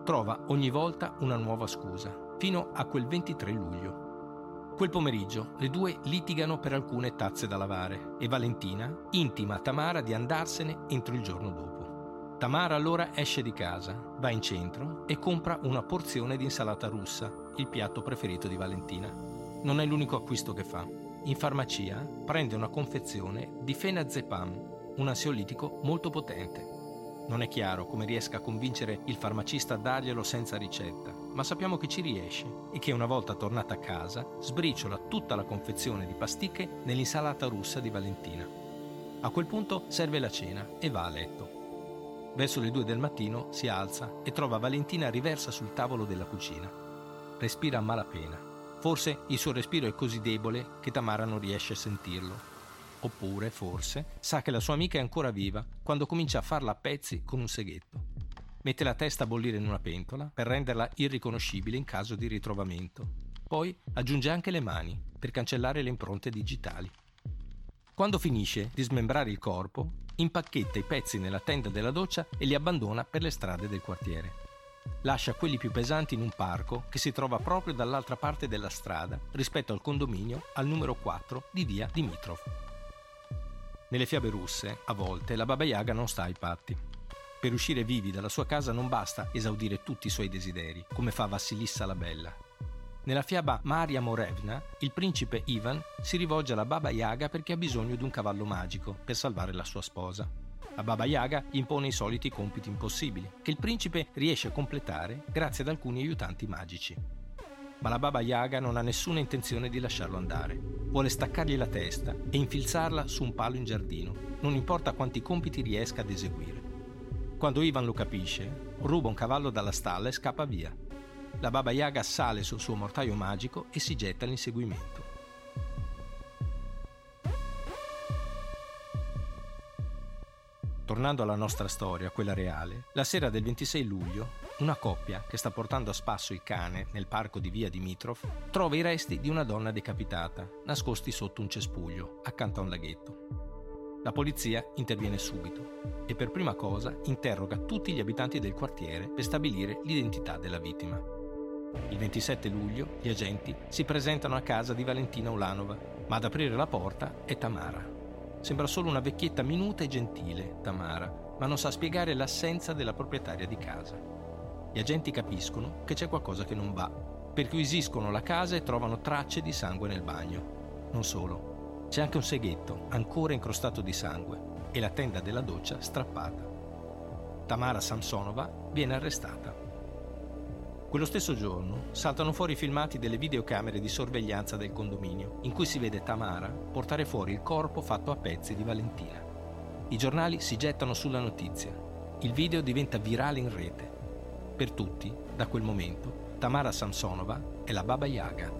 Trova 0.09 0.45
ogni 0.47 0.71
volta 0.71 1.17
una 1.21 1.37
nuova 1.37 1.67
scusa, 1.67 2.37
fino 2.38 2.71
a 2.73 2.87
quel 2.87 3.07
23 3.07 3.53
luglio. 3.53 4.73
Quel 4.75 4.88
pomeriggio 4.88 5.50
le 5.59 5.69
due 5.69 5.99
litigano 6.05 6.59
per 6.59 6.73
alcune 6.73 7.15
tazze 7.15 7.47
da 7.47 7.59
lavare 7.59 8.15
e 8.19 8.27
Valentina 8.27 8.91
intima 9.11 9.57
a 9.57 9.59
Tamara 9.59 10.00
di 10.00 10.15
andarsene 10.15 10.87
entro 10.88 11.15
il 11.15 11.21
giorno 11.21 11.50
dopo. 11.50 12.37
Tamara 12.38 12.75
allora 12.75 13.11
esce 13.15 13.43
di 13.43 13.53
casa, 13.53 14.03
va 14.19 14.31
in 14.31 14.41
centro 14.41 15.07
e 15.07 15.19
compra 15.19 15.59
una 15.65 15.83
porzione 15.83 16.38
di 16.38 16.45
insalata 16.45 16.88
russa, 16.88 17.31
il 17.57 17.69
piatto 17.69 18.00
preferito 18.00 18.49
di 18.49 18.57
Valentina. 18.57 19.12
Non 19.62 19.79
è 19.79 19.85
l'unico 19.85 20.17
acquisto 20.17 20.55
che 20.55 20.65
fa. 20.65 20.88
In 21.25 21.37
farmacia 21.37 21.99
prende 22.25 22.57
una 22.57 22.69
confezione 22.69 23.59
di 23.61 23.75
fenazepam, 23.75 24.95
un 24.97 25.07
ansiolitico 25.07 25.81
molto 25.83 26.09
potente. 26.09 26.78
Non 27.29 27.43
è 27.43 27.49
chiaro 27.49 27.87
come 27.87 28.07
riesca 28.07 28.39
a 28.39 28.41
convincere 28.41 29.01
il 29.05 29.17
farmacista 29.17 29.75
a 29.75 29.77
darglielo 29.77 30.23
senza 30.23 30.57
ricetta, 30.57 31.13
ma 31.13 31.45
sappiamo 31.45 31.77
che 31.77 31.87
ci 31.87 32.01
riesce 32.01 32.47
e 32.73 32.79
che 32.79 32.91
una 32.93 33.05
volta 33.05 33.35
tornata 33.35 33.75
a 33.75 33.79
casa 33.79 34.27
sbriciola 34.41 34.97
tutta 35.09 35.35
la 35.37 35.45
confezione 35.45 36.07
di 36.07 36.15
pasticche 36.15 36.67
nell'insalata 36.85 37.47
russa 37.47 37.81
di 37.81 37.91
Valentina. 37.91 38.49
A 39.21 39.29
quel 39.29 39.45
punto 39.45 39.85
serve 39.89 40.19
la 40.21 40.31
cena 40.31 40.79
e 40.79 40.89
va 40.89 41.05
a 41.05 41.11
letto. 41.11 42.33
Verso 42.35 42.61
le 42.61 42.71
due 42.71 42.85
del 42.85 42.99
mattino 42.99 43.49
si 43.51 43.69
alza 43.69 44.21
e 44.23 44.33
trova 44.33 44.57
Valentina 44.57 45.11
riversa 45.11 45.51
sul 45.51 45.75
tavolo 45.75 46.07
della 46.07 46.25
cucina. 46.25 46.71
Respira 47.39 47.77
a 47.77 47.83
malapena. 47.83 48.39
Forse 48.79 49.25
il 49.27 49.39
suo 49.39 49.53
respiro 49.53 49.87
è 49.87 49.95
così 49.95 50.21
debole 50.21 50.65
che 50.81 50.91
Tamara 50.91 51.27
non 51.27 51.41
riesce 51.41 51.75
a 51.75 51.77
sentirlo. 51.77 52.57
Oppure, 53.00 53.50
forse, 53.50 54.07
sa 54.19 54.43
che 54.43 54.50
la 54.50 54.61
sua 54.61 54.75
amica 54.75 54.99
è 54.99 55.00
ancora 55.00 55.31
viva 55.31 55.64
quando 55.83 56.07
comincia 56.07 56.38
a 56.38 56.43
farla 56.43 56.73
a 56.73 56.75
pezzi 56.75 57.23
con 57.25 57.38
un 57.38 57.49
seghetto. 57.49 58.17
Mette 58.62 58.83
la 58.83 58.95
testa 58.95 59.25
a 59.25 59.26
bollire 59.26 59.57
in 59.57 59.67
una 59.67 59.78
pentola 59.78 60.31
per 60.33 60.49
renderla 60.49 60.90
irriconoscibile 60.97 61.76
in 61.76 61.85
caso 61.85 62.17
di 62.17 62.26
ritrovamento. 62.26 63.26
Poi 63.47 63.75
aggiunge 63.95 64.31
anche 64.31 64.50
le 64.50 64.61
mani 64.61 65.00
per 65.19 65.31
cancellare 65.31 65.83
le 65.83 65.88
impronte 65.88 66.28
digitali. 66.28 66.90
Quando 67.95 68.19
finisce 68.19 68.71
di 68.75 68.83
smembrare 68.83 69.31
il 69.31 69.38
corpo, 69.38 69.90
impacchetta 70.17 70.78
i 70.78 70.85
pezzi 70.85 71.19
nella 71.19 71.40
tenda 71.40 71.69
della 71.69 71.90
doccia 71.93 72.26
e 72.37 72.45
li 72.45 72.55
abbandona 72.55 73.05
per 73.05 73.23
le 73.23 73.31
strade 73.31 73.69
del 73.69 73.81
quartiere. 73.81 74.47
Lascia 75.02 75.35
quelli 75.35 75.57
più 75.57 75.71
pesanti 75.71 76.14
in 76.14 76.21
un 76.21 76.31
parco 76.35 76.85
che 76.88 76.99
si 76.99 77.12
trova 77.12 77.38
proprio 77.38 77.75
dall'altra 77.75 78.17
parte 78.17 78.49
della 78.49 78.69
strada 78.69 79.19
rispetto 79.33 79.73
al 79.73 79.81
condominio 79.81 80.43
al 80.55 80.67
numero 80.67 80.95
4 80.95 81.49
di 81.52 81.64
via 81.64 81.88
Dimitrov. 81.93 82.68
Nelle 83.90 84.04
fiabe 84.04 84.28
russe, 84.28 84.80
a 84.85 84.92
volte, 84.92 85.35
la 85.35 85.47
Baba 85.47 85.64
Yaga 85.64 85.95
non 85.95 86.09
sta 86.09 86.25
ai 86.25 86.35
patti. 86.38 86.76
Per 87.40 87.52
uscire 87.54 87.85
vivi 87.85 88.11
dalla 88.11 88.28
sua 88.28 88.45
casa 88.45 88.71
non 88.71 88.87
basta 88.87 89.30
esaudire 89.33 89.83
tutti 89.83 90.09
i 90.09 90.11
suoi 90.11 90.28
desideri, 90.28 90.85
come 90.92 91.11
fa 91.11 91.25
Vassilissa 91.25 91.87
la 91.87 91.95
Bella. 91.95 92.35
Nella 93.04 93.23
fiaba 93.23 93.61
Maria 93.62 94.02
Morevna, 94.02 94.62
il 94.80 94.92
principe 94.92 95.40
Ivan 95.47 95.83
si 96.02 96.18
rivolge 96.18 96.52
alla 96.52 96.66
Baba 96.66 96.90
Yaga 96.90 97.30
perché 97.30 97.54
ha 97.54 97.57
bisogno 97.57 97.95
di 97.95 98.02
un 98.02 98.11
cavallo 98.11 98.45
magico 98.45 98.95
per 99.02 99.16
salvare 99.16 99.54
la 99.54 99.64
sua 99.64 99.80
sposa. 99.80 100.28
La 100.75 100.83
Baba 100.83 101.07
Yaga 101.07 101.42
impone 101.52 101.87
i 101.87 101.92
soliti 101.92 102.28
compiti 102.28 102.68
impossibili, 102.68 103.30
che 103.42 103.50
il 103.50 103.57
principe 103.59 104.09
riesce 104.14 104.49
a 104.49 104.52
completare 104.52 105.23
grazie 105.33 105.64
ad 105.64 105.71
alcuni 105.71 106.02
aiutanti 106.02 106.47
magici 106.47 107.18
ma 107.81 107.89
la 107.89 107.99
Baba 107.99 108.21
Yaga 108.21 108.61
non 108.61 108.77
ha 108.77 108.83
nessuna 108.83 109.21
intenzione 109.21 109.69
di 109.69 109.79
lasciarlo 109.79 110.17
andare. 110.17 110.59
Vuole 110.61 111.09
staccargli 111.09 111.57
la 111.57 111.67
testa 111.67 112.15
e 112.31 112.37
infilzarla 112.37 113.07
su 113.07 113.23
un 113.23 113.35
palo 113.35 113.57
in 113.57 113.65
giardino, 113.65 114.15
non 114.41 114.55
importa 114.55 114.93
quanti 114.93 115.23
compiti 115.23 115.63
riesca 115.63 116.01
ad 116.01 116.11
eseguire. 116.11 116.63
Quando 117.39 117.63
Ivan 117.63 117.85
lo 117.85 117.93
capisce, 117.93 118.75
ruba 118.81 119.09
un 119.09 119.15
cavallo 119.15 119.51
dalla 119.51 119.71
stalla 119.71 120.09
e 120.09 120.13
scappa 120.13 120.45
via. 120.45 120.75
La 121.41 121.51
Baba 121.51 121.71
Yaga 121.71 122.03
sale 122.03 122.43
sul 122.43 122.59
suo 122.59 122.75
mortaio 122.75 123.15
magico 123.15 123.67
e 123.71 123.79
si 123.79 123.95
getta 123.95 124.25
all'inseguimento. 124.25 125.07
Tornando 130.85 131.23
alla 131.23 131.37
nostra 131.37 131.69
storia, 131.69 132.11
quella 132.11 132.33
reale, 132.33 132.87
la 132.95 133.05
sera 133.05 133.29
del 133.29 133.43
26 133.43 133.85
luglio, 133.85 134.29
una 134.61 134.77
coppia 134.77 135.25
che 135.29 135.37
sta 135.37 135.50
portando 135.50 135.91
a 135.91 135.95
spasso 135.95 136.33
il 136.33 136.43
cane 136.43 136.87
nel 136.93 137.07
parco 137.07 137.38
di 137.38 137.50
via 137.50 137.69
Dimitrov 137.69 138.19
trova 138.50 138.77
i 138.77 138.81
resti 138.81 139.21
di 139.21 139.29
una 139.29 139.45
donna 139.45 139.71
decapitata, 139.71 140.49
nascosti 140.65 141.12
sotto 141.12 141.41
un 141.41 141.49
cespuglio, 141.49 142.21
accanto 142.25 142.61
a 142.61 142.62
un 142.65 142.69
laghetto. 142.69 144.00
La 144.03 144.12
polizia 144.12 144.65
interviene 144.77 145.19
subito 145.19 146.05
e 146.07 146.15
per 146.15 146.31
prima 146.31 146.55
cosa 146.55 146.97
interroga 147.05 147.57
tutti 147.59 147.93
gli 147.93 148.00
abitanti 148.00 148.38
del 148.38 148.55
quartiere 148.55 149.09
per 149.09 149.25
stabilire 149.25 149.81
l'identità 149.85 150.38
della 150.38 150.59
vittima. 150.59 151.00
Il 151.91 151.99
27 151.99 152.49
luglio 152.49 152.97
gli 153.00 153.09
agenti 153.09 153.55
si 153.69 153.85
presentano 153.85 154.35
a 154.35 154.41
casa 154.41 154.75
di 154.75 154.85
Valentina 154.85 155.31
Ulanova, 155.31 155.77
ma 156.07 156.17
ad 156.17 156.25
aprire 156.25 156.57
la 156.57 156.67
porta 156.67 157.25
è 157.25 157.37
Tamara, 157.37 157.99
Sembra 158.41 158.67
solo 158.67 158.88
una 158.88 159.00
vecchietta 159.00 159.43
minuta 159.43 159.83
e 159.83 159.88
gentile, 159.88 160.61
Tamara, 160.62 161.37
ma 161.38 161.47
non 161.47 161.59
sa 161.59 161.71
spiegare 161.71 162.15
l'assenza 162.15 162.73
della 162.73 162.95
proprietaria 162.95 163.47
di 163.47 163.57
casa. 163.57 163.99
Gli 164.73 164.79
agenti 164.79 165.11
capiscono 165.11 165.83
che 165.85 165.95
c'è 165.95 166.09
qualcosa 166.09 166.45
che 166.45 166.55
non 166.55 166.73
va. 166.73 166.91
Perquisiscono 167.35 168.11
la 168.11 168.23
casa 168.23 168.57
e 168.57 168.63
trovano 168.63 169.01
tracce 169.01 169.41
di 169.41 169.53
sangue 169.53 169.89
nel 169.89 170.03
bagno. 170.03 170.89
Non 170.93 171.05
solo, 171.05 171.87
c'è 171.89 172.03
anche 172.03 172.17
un 172.17 172.23
seghetto 172.23 172.87
ancora 172.89 173.33
incrostato 173.33 173.81
di 173.81 173.93
sangue 173.93 174.39
e 174.71 174.81
la 174.81 174.91
tenda 174.91 175.21
della 175.21 175.41
doccia 175.41 175.81
strappata. 175.81 176.47
Tamara 177.47 177.81
Samsonova 177.81 178.51
viene 178.73 178.95
arrestata. 178.95 179.55
Quello 180.89 181.05
stesso 181.05 181.35
giorno 181.35 181.85
saltano 181.91 182.33
fuori 182.33 182.53
i 182.53 182.57
filmati 182.57 182.99
delle 182.99 183.19
videocamere 183.19 183.79
di 183.79 183.89
sorveglianza 183.89 184.57
del 184.57 184.73
condominio, 184.73 185.39
in 185.43 185.53
cui 185.53 185.67
si 185.67 185.79
vede 185.79 186.03
Tamara 186.03 186.49
portare 186.49 187.05
fuori 187.05 187.33
il 187.33 187.43
corpo 187.43 187.83
fatto 187.83 188.11
a 188.11 188.17
pezzi 188.17 188.55
di 188.55 188.65
Valentina. 188.65 189.23
I 189.89 189.97
giornali 189.97 190.41
si 190.41 190.57
gettano 190.57 190.95
sulla 190.95 191.21
notizia. 191.21 191.71
Il 192.21 192.33
video 192.33 192.61
diventa 192.61 192.99
virale 192.99 193.39
in 193.39 193.55
rete. 193.55 193.98
Per 194.59 194.73
tutti, 194.73 195.15
da 195.37 195.47
quel 195.47 195.62
momento, 195.62 196.35
Tamara 196.41 196.73
Samsonova 196.73 197.41
è 197.62 197.71
la 197.71 197.85
Baba 197.85 198.07
Yaga. 198.07 198.50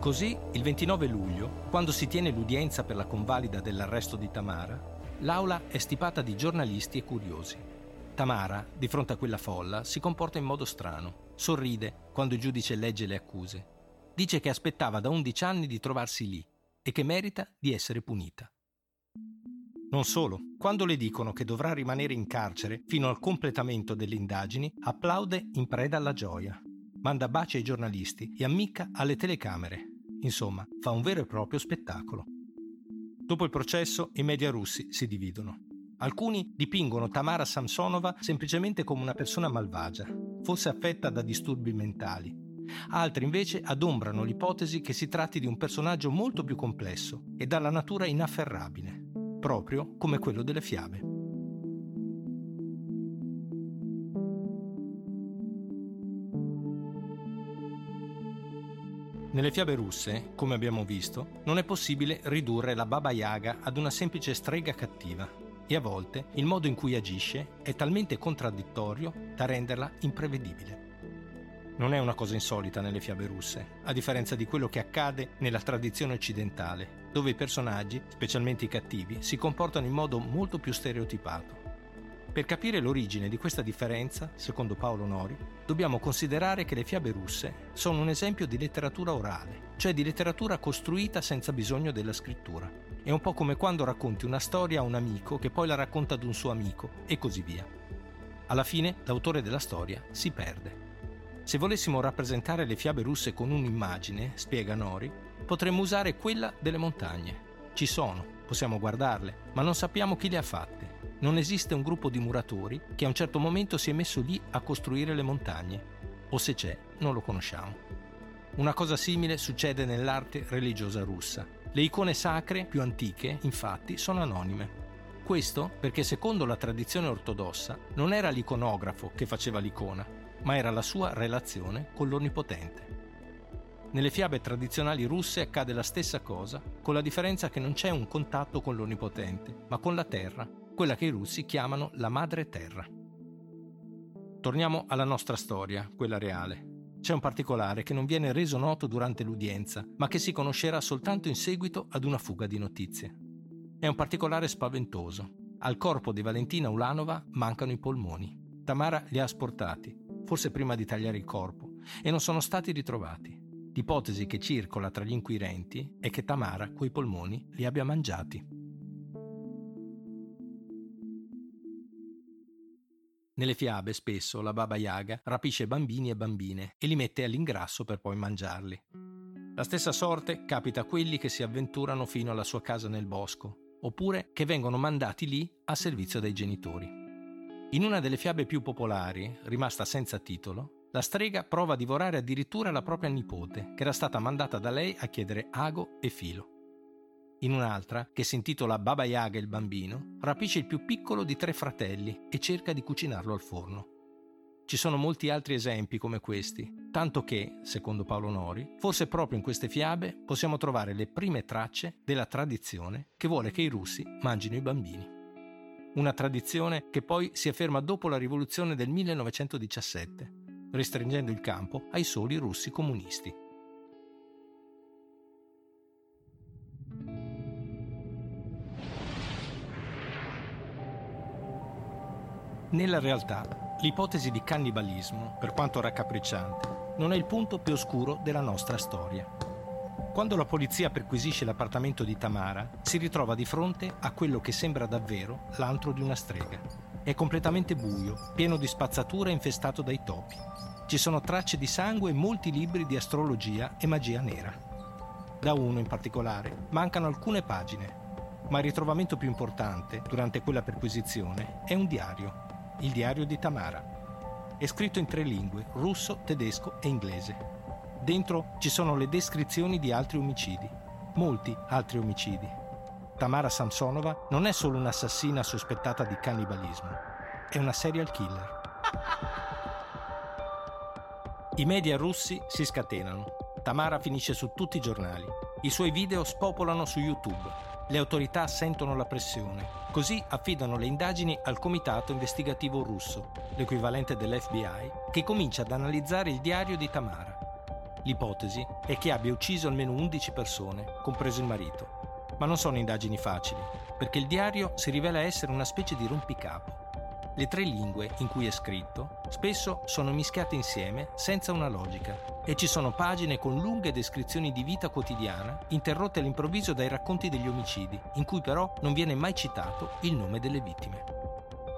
Così, 0.00 0.36
il 0.50 0.62
29 0.62 1.06
luglio, 1.06 1.50
quando 1.70 1.92
si 1.92 2.08
tiene 2.08 2.30
l'udienza 2.30 2.82
per 2.82 2.96
la 2.96 3.04
convalida 3.04 3.60
dell'arresto 3.60 4.16
di 4.16 4.28
Tamara, 4.32 4.76
l'aula 5.20 5.62
è 5.68 5.78
stipata 5.78 6.20
di 6.20 6.34
giornalisti 6.36 6.98
e 6.98 7.04
curiosi. 7.04 7.75
Tamara, 8.16 8.66
di 8.76 8.88
fronte 8.88 9.12
a 9.12 9.16
quella 9.16 9.36
folla, 9.36 9.84
si 9.84 10.00
comporta 10.00 10.38
in 10.38 10.44
modo 10.44 10.64
strano. 10.64 11.32
Sorride 11.36 12.08
quando 12.12 12.34
il 12.34 12.40
giudice 12.40 12.74
legge 12.74 13.06
le 13.06 13.14
accuse. 13.14 13.66
Dice 14.14 14.40
che 14.40 14.48
aspettava 14.48 14.98
da 14.98 15.08
11 15.08 15.44
anni 15.44 15.66
di 15.68 15.78
trovarsi 15.78 16.28
lì 16.28 16.44
e 16.82 16.90
che 16.90 17.04
merita 17.04 17.48
di 17.58 17.72
essere 17.72 18.02
punita. 18.02 18.50
Non 19.90 20.04
solo, 20.04 20.40
quando 20.58 20.84
le 20.84 20.96
dicono 20.96 21.32
che 21.32 21.44
dovrà 21.44 21.72
rimanere 21.72 22.14
in 22.14 22.26
carcere 22.26 22.82
fino 22.86 23.08
al 23.08 23.20
completamento 23.20 23.94
delle 23.94 24.16
indagini, 24.16 24.72
applaude 24.80 25.50
in 25.52 25.68
preda 25.68 25.98
alla 25.98 26.12
gioia. 26.12 26.60
Manda 27.02 27.28
baci 27.28 27.58
ai 27.58 27.62
giornalisti 27.62 28.34
e 28.36 28.42
ammicca 28.42 28.88
alle 28.92 29.14
telecamere 29.14 29.90
Insomma, 30.22 30.66
fa 30.80 30.90
un 30.90 31.02
vero 31.02 31.20
e 31.20 31.26
proprio 31.26 31.58
spettacolo. 31.58 32.24
Dopo 33.18 33.44
il 33.44 33.50
processo, 33.50 34.10
i 34.14 34.22
media 34.22 34.50
russi 34.50 34.86
si 34.90 35.06
dividono. 35.06 35.75
Alcuni 35.98 36.52
dipingono 36.54 37.08
Tamara 37.08 37.46
Samsonova 37.46 38.16
semplicemente 38.20 38.84
come 38.84 39.00
una 39.00 39.14
persona 39.14 39.48
malvagia, 39.48 40.06
forse 40.42 40.68
affetta 40.68 41.08
da 41.08 41.22
disturbi 41.22 41.72
mentali. 41.72 42.44
Altri 42.90 43.24
invece 43.24 43.62
adombrano 43.62 44.22
l'ipotesi 44.22 44.82
che 44.82 44.92
si 44.92 45.08
tratti 45.08 45.40
di 45.40 45.46
un 45.46 45.56
personaggio 45.56 46.10
molto 46.10 46.44
più 46.44 46.54
complesso 46.54 47.22
e 47.38 47.46
dalla 47.46 47.70
natura 47.70 48.04
inafferrabile, 48.04 49.10
proprio 49.40 49.96
come 49.96 50.18
quello 50.18 50.42
delle 50.42 50.60
fiabe. 50.60 51.14
Nelle 59.32 59.50
fiabe 59.50 59.74
russe, 59.74 60.32
come 60.34 60.54
abbiamo 60.54 60.84
visto, 60.84 61.40
non 61.44 61.56
è 61.56 61.64
possibile 61.64 62.20
ridurre 62.24 62.74
la 62.74 62.86
Baba 62.86 63.12
Yaga 63.12 63.58
ad 63.60 63.78
una 63.78 63.90
semplice 63.90 64.34
strega 64.34 64.74
cattiva 64.74 65.44
e 65.66 65.74
a 65.74 65.80
volte 65.80 66.26
il 66.34 66.44
modo 66.44 66.66
in 66.66 66.74
cui 66.74 66.94
agisce 66.94 67.48
è 67.62 67.74
talmente 67.74 68.18
contraddittorio 68.18 69.12
da 69.34 69.46
renderla 69.46 69.90
imprevedibile. 70.00 70.84
Non 71.78 71.92
è 71.92 71.98
una 71.98 72.14
cosa 72.14 72.34
insolita 72.34 72.80
nelle 72.80 73.00
fiabe 73.00 73.26
russe, 73.26 73.66
a 73.84 73.92
differenza 73.92 74.34
di 74.34 74.46
quello 74.46 74.68
che 74.68 74.78
accade 74.78 75.32
nella 75.38 75.60
tradizione 75.60 76.14
occidentale, 76.14 77.04
dove 77.12 77.30
i 77.30 77.34
personaggi, 77.34 78.00
specialmente 78.08 78.64
i 78.64 78.68
cattivi, 78.68 79.18
si 79.20 79.36
comportano 79.36 79.84
in 79.84 79.92
modo 79.92 80.18
molto 80.18 80.58
più 80.58 80.72
stereotipato. 80.72 81.64
Per 82.32 82.44
capire 82.44 82.80
l'origine 82.80 83.28
di 83.28 83.36
questa 83.36 83.62
differenza, 83.62 84.30
secondo 84.36 84.74
Paolo 84.74 85.06
Nori, 85.06 85.36
dobbiamo 85.66 85.98
considerare 85.98 86.64
che 86.64 86.74
le 86.74 86.84
fiabe 86.84 87.10
russe 87.10 87.70
sono 87.72 88.00
un 88.00 88.08
esempio 88.08 88.46
di 88.46 88.58
letteratura 88.58 89.14
orale, 89.14 89.72
cioè 89.76 89.92
di 89.92 90.04
letteratura 90.04 90.58
costruita 90.58 91.20
senza 91.20 91.52
bisogno 91.52 91.92
della 91.92 92.12
scrittura. 92.12 92.70
È 93.06 93.12
un 93.12 93.20
po' 93.20 93.34
come 93.34 93.54
quando 93.54 93.84
racconti 93.84 94.24
una 94.24 94.40
storia 94.40 94.80
a 94.80 94.82
un 94.82 94.96
amico 94.96 95.38
che 95.38 95.48
poi 95.48 95.68
la 95.68 95.76
racconta 95.76 96.14
ad 96.14 96.24
un 96.24 96.34
suo 96.34 96.50
amico 96.50 96.90
e 97.06 97.18
così 97.18 97.40
via. 97.40 97.64
Alla 98.46 98.64
fine 98.64 98.96
l'autore 99.04 99.42
della 99.42 99.60
storia 99.60 100.02
si 100.10 100.32
perde. 100.32 100.84
Se 101.44 101.56
volessimo 101.56 102.00
rappresentare 102.00 102.64
le 102.64 102.74
fiabe 102.74 103.02
russe 103.02 103.32
con 103.32 103.52
un'immagine, 103.52 104.32
spiega 104.34 104.74
Nori, 104.74 105.08
potremmo 105.44 105.82
usare 105.82 106.16
quella 106.16 106.52
delle 106.58 106.78
montagne. 106.78 107.42
Ci 107.74 107.86
sono, 107.86 108.24
possiamo 108.44 108.80
guardarle, 108.80 109.36
ma 109.52 109.62
non 109.62 109.76
sappiamo 109.76 110.16
chi 110.16 110.28
le 110.28 110.38
ha 110.38 110.42
fatte 110.42 110.94
non 111.18 111.38
esiste 111.38 111.74
un 111.74 111.82
gruppo 111.82 112.10
di 112.10 112.18
muratori 112.18 112.80
che 112.96 113.04
a 113.04 113.08
un 113.08 113.14
certo 113.14 113.38
momento 113.38 113.78
si 113.78 113.88
è 113.88 113.92
messo 113.92 114.20
lì 114.20 114.38
a 114.50 114.60
costruire 114.60 115.14
le 115.14 115.22
montagne, 115.22 115.82
o 116.30 116.38
se 116.38 116.54
c'è, 116.54 116.76
non 116.98 117.14
lo 117.14 117.20
conosciamo. 117.20 117.74
Una 118.56 118.74
cosa 118.74 118.96
simile 118.96 119.36
succede 119.38 119.84
nell'arte 119.84 120.44
religiosa 120.48 121.04
russa. 121.04 121.55
Le 121.76 121.82
icone 121.82 122.14
sacre 122.14 122.64
più 122.64 122.80
antiche, 122.80 123.38
infatti, 123.42 123.98
sono 123.98 124.22
anonime. 124.22 125.20
Questo 125.22 125.70
perché 125.78 126.04
secondo 126.04 126.46
la 126.46 126.56
tradizione 126.56 127.06
ortodossa 127.06 127.76
non 127.96 128.14
era 128.14 128.30
l'iconografo 128.30 129.12
che 129.14 129.26
faceva 129.26 129.58
l'icona, 129.58 130.06
ma 130.44 130.56
era 130.56 130.70
la 130.70 130.80
sua 130.80 131.12
relazione 131.12 131.90
con 131.94 132.08
l'Onnipotente. 132.08 133.90
Nelle 133.90 134.08
fiabe 134.08 134.40
tradizionali 134.40 135.04
russe 135.04 135.42
accade 135.42 135.74
la 135.74 135.82
stessa 135.82 136.20
cosa, 136.20 136.62
con 136.80 136.94
la 136.94 137.02
differenza 137.02 137.50
che 137.50 137.60
non 137.60 137.74
c'è 137.74 137.90
un 137.90 138.08
contatto 138.08 138.62
con 138.62 138.74
l'Onnipotente, 138.74 139.54
ma 139.68 139.76
con 139.76 139.94
la 139.94 140.04
terra, 140.04 140.48
quella 140.74 140.96
che 140.96 141.04
i 141.04 141.10
russi 141.10 141.44
chiamano 141.44 141.90
la 141.96 142.08
madre 142.08 142.48
terra. 142.48 142.86
Torniamo 144.40 144.86
alla 144.88 145.04
nostra 145.04 145.36
storia, 145.36 145.92
quella 145.94 146.16
reale. 146.16 146.75
C'è 147.00 147.12
un 147.12 147.20
particolare 147.20 147.82
che 147.82 147.94
non 147.94 148.04
viene 148.04 148.32
reso 148.32 148.58
noto 148.58 148.86
durante 148.86 149.22
l'udienza, 149.22 149.86
ma 149.96 150.08
che 150.08 150.18
si 150.18 150.32
conoscerà 150.32 150.80
soltanto 150.80 151.28
in 151.28 151.36
seguito 151.36 151.86
ad 151.90 152.04
una 152.04 152.18
fuga 152.18 152.46
di 152.46 152.58
notizie. 152.58 153.14
È 153.78 153.86
un 153.86 153.94
particolare 153.94 154.48
spaventoso. 154.48 155.30
Al 155.58 155.76
corpo 155.76 156.12
di 156.12 156.22
Valentina 156.22 156.68
Ulanova 156.68 157.24
mancano 157.30 157.72
i 157.72 157.78
polmoni. 157.78 158.62
Tamara 158.64 159.04
li 159.08 159.18
ha 159.18 159.24
asportati, 159.24 159.96
forse 160.24 160.50
prima 160.50 160.74
di 160.74 160.84
tagliare 160.84 161.16
il 161.16 161.24
corpo, 161.24 161.70
e 162.02 162.10
non 162.10 162.20
sono 162.20 162.40
stati 162.40 162.72
ritrovati. 162.72 163.38
L'ipotesi 163.72 164.26
che 164.26 164.38
circola 164.38 164.90
tra 164.90 165.04
gli 165.04 165.12
inquirenti 165.12 165.96
è 166.00 166.10
che 166.10 166.24
Tamara 166.24 166.70
quei 166.70 166.90
polmoni 166.90 167.46
li 167.52 167.64
abbia 167.64 167.84
mangiati. 167.84 168.44
Nelle 173.38 173.52
fiabe 173.52 173.92
spesso 173.92 174.40
la 174.40 174.54
Baba 174.54 174.76
Yaga 174.76 175.20
rapisce 175.24 175.66
bambini 175.66 176.08
e 176.08 176.16
bambine 176.16 176.74
e 176.78 176.86
li 176.86 176.96
mette 176.96 177.22
all'ingrasso 177.22 177.84
per 177.84 177.98
poi 178.00 178.16
mangiarli. 178.16 178.82
La 179.54 179.62
stessa 179.62 179.92
sorte 179.92 180.46
capita 180.46 180.80
a 180.80 180.84
quelli 180.84 181.18
che 181.18 181.28
si 181.28 181.42
avventurano 181.42 182.06
fino 182.06 182.30
alla 182.30 182.44
sua 182.44 182.62
casa 182.62 182.88
nel 182.88 183.04
bosco, 183.04 183.76
oppure 183.82 184.30
che 184.32 184.46
vengono 184.46 184.78
mandati 184.78 185.28
lì 185.28 185.50
a 185.66 185.74
servizio 185.74 186.18
dei 186.18 186.32
genitori. 186.32 186.86
In 187.72 187.84
una 187.84 188.00
delle 188.00 188.16
fiabe 188.16 188.46
più 188.46 188.62
popolari, 188.62 189.38
rimasta 189.42 189.84
senza 189.84 190.18
titolo, 190.18 190.86
la 190.92 191.02
strega 191.02 191.44
prova 191.44 191.74
a 191.74 191.76
divorare 191.76 192.16
addirittura 192.16 192.70
la 192.70 192.80
propria 192.80 193.10
nipote, 193.10 193.74
che 193.76 193.82
era 193.82 193.92
stata 193.92 194.18
mandata 194.18 194.58
da 194.58 194.70
lei 194.70 194.96
a 194.98 195.08
chiedere 195.08 195.48
ago 195.50 195.98
e 196.00 196.08
filo. 196.08 196.55
In 197.40 197.52
un'altra, 197.52 198.08
che 198.12 198.24
si 198.24 198.34
intitola 198.34 198.78
Baba 198.78 199.04
Yaga 199.04 199.38
il 199.38 199.46
bambino, 199.46 200.16
rapisce 200.20 200.60
il 200.60 200.66
più 200.66 200.86
piccolo 200.86 201.22
di 201.22 201.36
tre 201.36 201.52
fratelli 201.52 202.28
e 202.30 202.38
cerca 202.38 202.72
di 202.72 202.82
cucinarlo 202.82 203.34
al 203.34 203.42
forno. 203.42 203.88
Ci 204.64 204.78
sono 204.78 204.96
molti 204.96 205.28
altri 205.28 205.52
esempi 205.52 205.98
come 205.98 206.18
questi, 206.18 206.88
tanto 206.90 207.24
che, 207.24 207.58
secondo 207.62 208.04
Paolo 208.04 208.30
Nori, 208.30 208.66
forse 208.78 209.06
proprio 209.06 209.36
in 209.36 209.44
queste 209.44 209.68
fiabe 209.68 210.16
possiamo 210.24 210.56
trovare 210.56 210.94
le 210.94 211.06
prime 211.06 211.44
tracce 211.44 211.96
della 212.04 212.24
tradizione 212.24 213.10
che 213.18 213.28
vuole 213.28 213.50
che 213.50 213.62
i 213.62 213.68
russi 213.68 214.02
mangino 214.22 214.56
i 214.56 214.62
bambini. 214.62 215.06
Una 215.94 216.12
tradizione 216.14 216.88
che 216.90 217.02
poi 217.02 217.30
si 217.34 217.50
afferma 217.50 217.80
dopo 217.80 218.08
la 218.08 218.16
rivoluzione 218.16 218.74
del 218.74 218.88
1917, 218.88 220.32
restringendo 220.72 221.30
il 221.30 221.40
campo 221.40 221.84
ai 221.92 222.02
soli 222.02 222.36
russi 222.36 222.70
comunisti. 222.70 223.44
Nella 232.70 232.98
realtà, 232.98 233.76
l'ipotesi 233.80 234.32
di 234.32 234.42
cannibalismo, 234.42 235.36
per 235.38 235.52
quanto 235.52 235.80
raccapricciante, 235.80 236.94
non 236.96 237.12
è 237.12 237.16
il 237.16 237.24
punto 237.24 237.60
più 237.60 237.74
oscuro 237.74 238.18
della 238.24 238.40
nostra 238.40 238.76
storia. 238.76 239.24
Quando 240.12 240.34
la 240.34 240.44
polizia 240.44 240.90
perquisisce 240.90 241.44
l'appartamento 241.44 242.02
di 242.02 242.18
Tamara, 242.18 242.68
si 242.82 242.98
ritrova 242.98 243.36
di 243.36 243.44
fronte 243.44 243.94
a 244.00 244.10
quello 244.10 244.40
che 244.40 244.50
sembra 244.50 244.86
davvero 244.86 245.46
l'antro 245.58 245.92
di 245.92 246.02
una 246.02 246.16
strega. 246.16 246.58
È 247.04 247.14
completamente 247.14 247.76
buio, 247.76 248.32
pieno 248.34 248.56
di 248.56 248.66
spazzatura 248.66 249.30
e 249.30 249.34
infestato 249.34 249.82
dai 249.82 250.00
topi. 250.04 250.34
Ci 250.86 250.98
sono 250.98 251.20
tracce 251.20 251.58
di 251.58 251.68
sangue 251.68 252.10
e 252.10 252.14
molti 252.14 252.50
libri 252.50 252.84
di 252.84 252.96
astrologia 252.96 253.76
e 253.78 253.86
magia 253.86 254.20
nera. 254.20 254.52
Da 255.38 255.52
uno 255.52 255.78
in 255.78 255.86
particolare 255.86 256.66
mancano 256.70 257.06
alcune 257.06 257.42
pagine, 257.42 258.04
ma 258.48 258.58
il 258.58 258.64
ritrovamento 258.64 259.16
più 259.16 259.28
importante 259.28 260.02
durante 260.08 260.40
quella 260.40 260.62
perquisizione 260.62 261.62
è 261.64 261.74
un 261.74 261.86
diario 261.86 262.45
il 262.80 262.92
diario 262.92 263.24
di 263.24 263.38
Tamara. 263.38 264.54
È 264.58 264.66
scritto 264.66 264.98
in 264.98 265.06
tre 265.06 265.22
lingue, 265.22 265.66
russo, 265.72 266.20
tedesco 266.24 266.80
e 266.80 266.88
inglese. 266.88 267.36
Dentro 268.00 268.54
ci 268.58 268.68
sono 268.68 268.96
le 268.96 269.08
descrizioni 269.08 269.78
di 269.78 269.92
altri 269.92 270.18
omicidi, 270.18 270.68
molti 271.14 271.56
altri 271.68 271.98
omicidi. 271.98 272.48
Tamara 273.16 273.48
Samsonova 273.48 274.26
non 274.30 274.46
è 274.46 274.52
solo 274.52 274.78
un'assassina 274.78 275.42
sospettata 275.42 276.04
di 276.04 276.16
cannibalismo, 276.20 276.90
è 277.48 277.58
una 277.58 277.72
serial 277.72 278.10
killer. 278.10 278.60
I 281.56 281.64
media 281.64 281.96
russi 281.96 282.40
si 282.48 282.64
scatenano. 282.64 283.24
Tamara 283.62 283.98
finisce 283.98 284.34
su 284.34 284.52
tutti 284.54 284.76
i 284.76 284.80
giornali. 284.80 285.24
I 285.62 285.70
suoi 285.70 285.90
video 285.90 286.22
spopolano 286.22 286.84
su 286.84 287.00
YouTube 287.00 287.75
le 287.88 287.98
autorità 287.98 288.48
sentono 288.48 288.96
la 288.96 289.04
pressione, 289.04 289.64
così 289.92 290.22
affidano 290.28 290.76
le 290.76 290.86
indagini 290.86 291.38
al 291.44 291.58
Comitato 291.60 292.10
Investigativo 292.10 292.82
Russo, 292.82 293.30
l'equivalente 293.54 294.16
dell'FBI, 294.16 294.90
che 295.12 295.22
comincia 295.22 295.62
ad 295.62 295.70
analizzare 295.70 296.30
il 296.30 296.40
diario 296.40 296.76
di 296.76 296.90
Tamara. 296.90 297.38
L'ipotesi 298.02 298.66
è 298.86 298.98
che 298.98 299.12
abbia 299.12 299.32
ucciso 299.32 299.68
almeno 299.68 299.92
11 299.92 300.32
persone, 300.32 300.84
compreso 301.02 301.40
il 301.40 301.46
marito. 301.46 302.24
Ma 302.38 302.46
non 302.46 302.56
sono 302.56 302.76
indagini 302.76 303.16
facili, 303.16 303.60
perché 303.96 304.18
il 304.18 304.26
diario 304.26 304.72
si 304.74 304.90
rivela 304.90 305.20
essere 305.20 305.52
una 305.52 305.64
specie 305.64 305.94
di 305.94 306.06
rompicapo. 306.06 306.85
Le 307.38 307.48
tre 307.48 307.64
lingue 307.64 308.08
in 308.18 308.28
cui 308.28 308.46
è 308.46 308.50
scritto 308.50 309.20
spesso 309.28 309.82
sono 309.84 310.10
mischiate 310.10 310.54
insieme 310.54 311.08
senza 311.16 311.52
una 311.52 311.68
logica 311.68 312.16
e 312.46 312.54
ci 312.54 312.66
sono 312.66 312.92
pagine 312.92 313.38
con 313.38 313.60
lunghe 313.60 313.92
descrizioni 313.92 314.52
di 314.52 314.62
vita 314.62 314.88
quotidiana 314.88 315.58
interrotte 315.68 316.20
all'improvviso 316.20 316.72
dai 316.72 316.88
racconti 316.88 317.28
degli 317.28 317.46
omicidi, 317.46 318.00
in 318.14 318.24
cui 318.24 318.40
però 318.40 318.72
non 318.80 318.94
viene 318.94 319.14
mai 319.14 319.34
citato 319.34 319.98
il 320.00 320.14
nome 320.14 320.40
delle 320.40 320.60
vittime. 320.62 321.04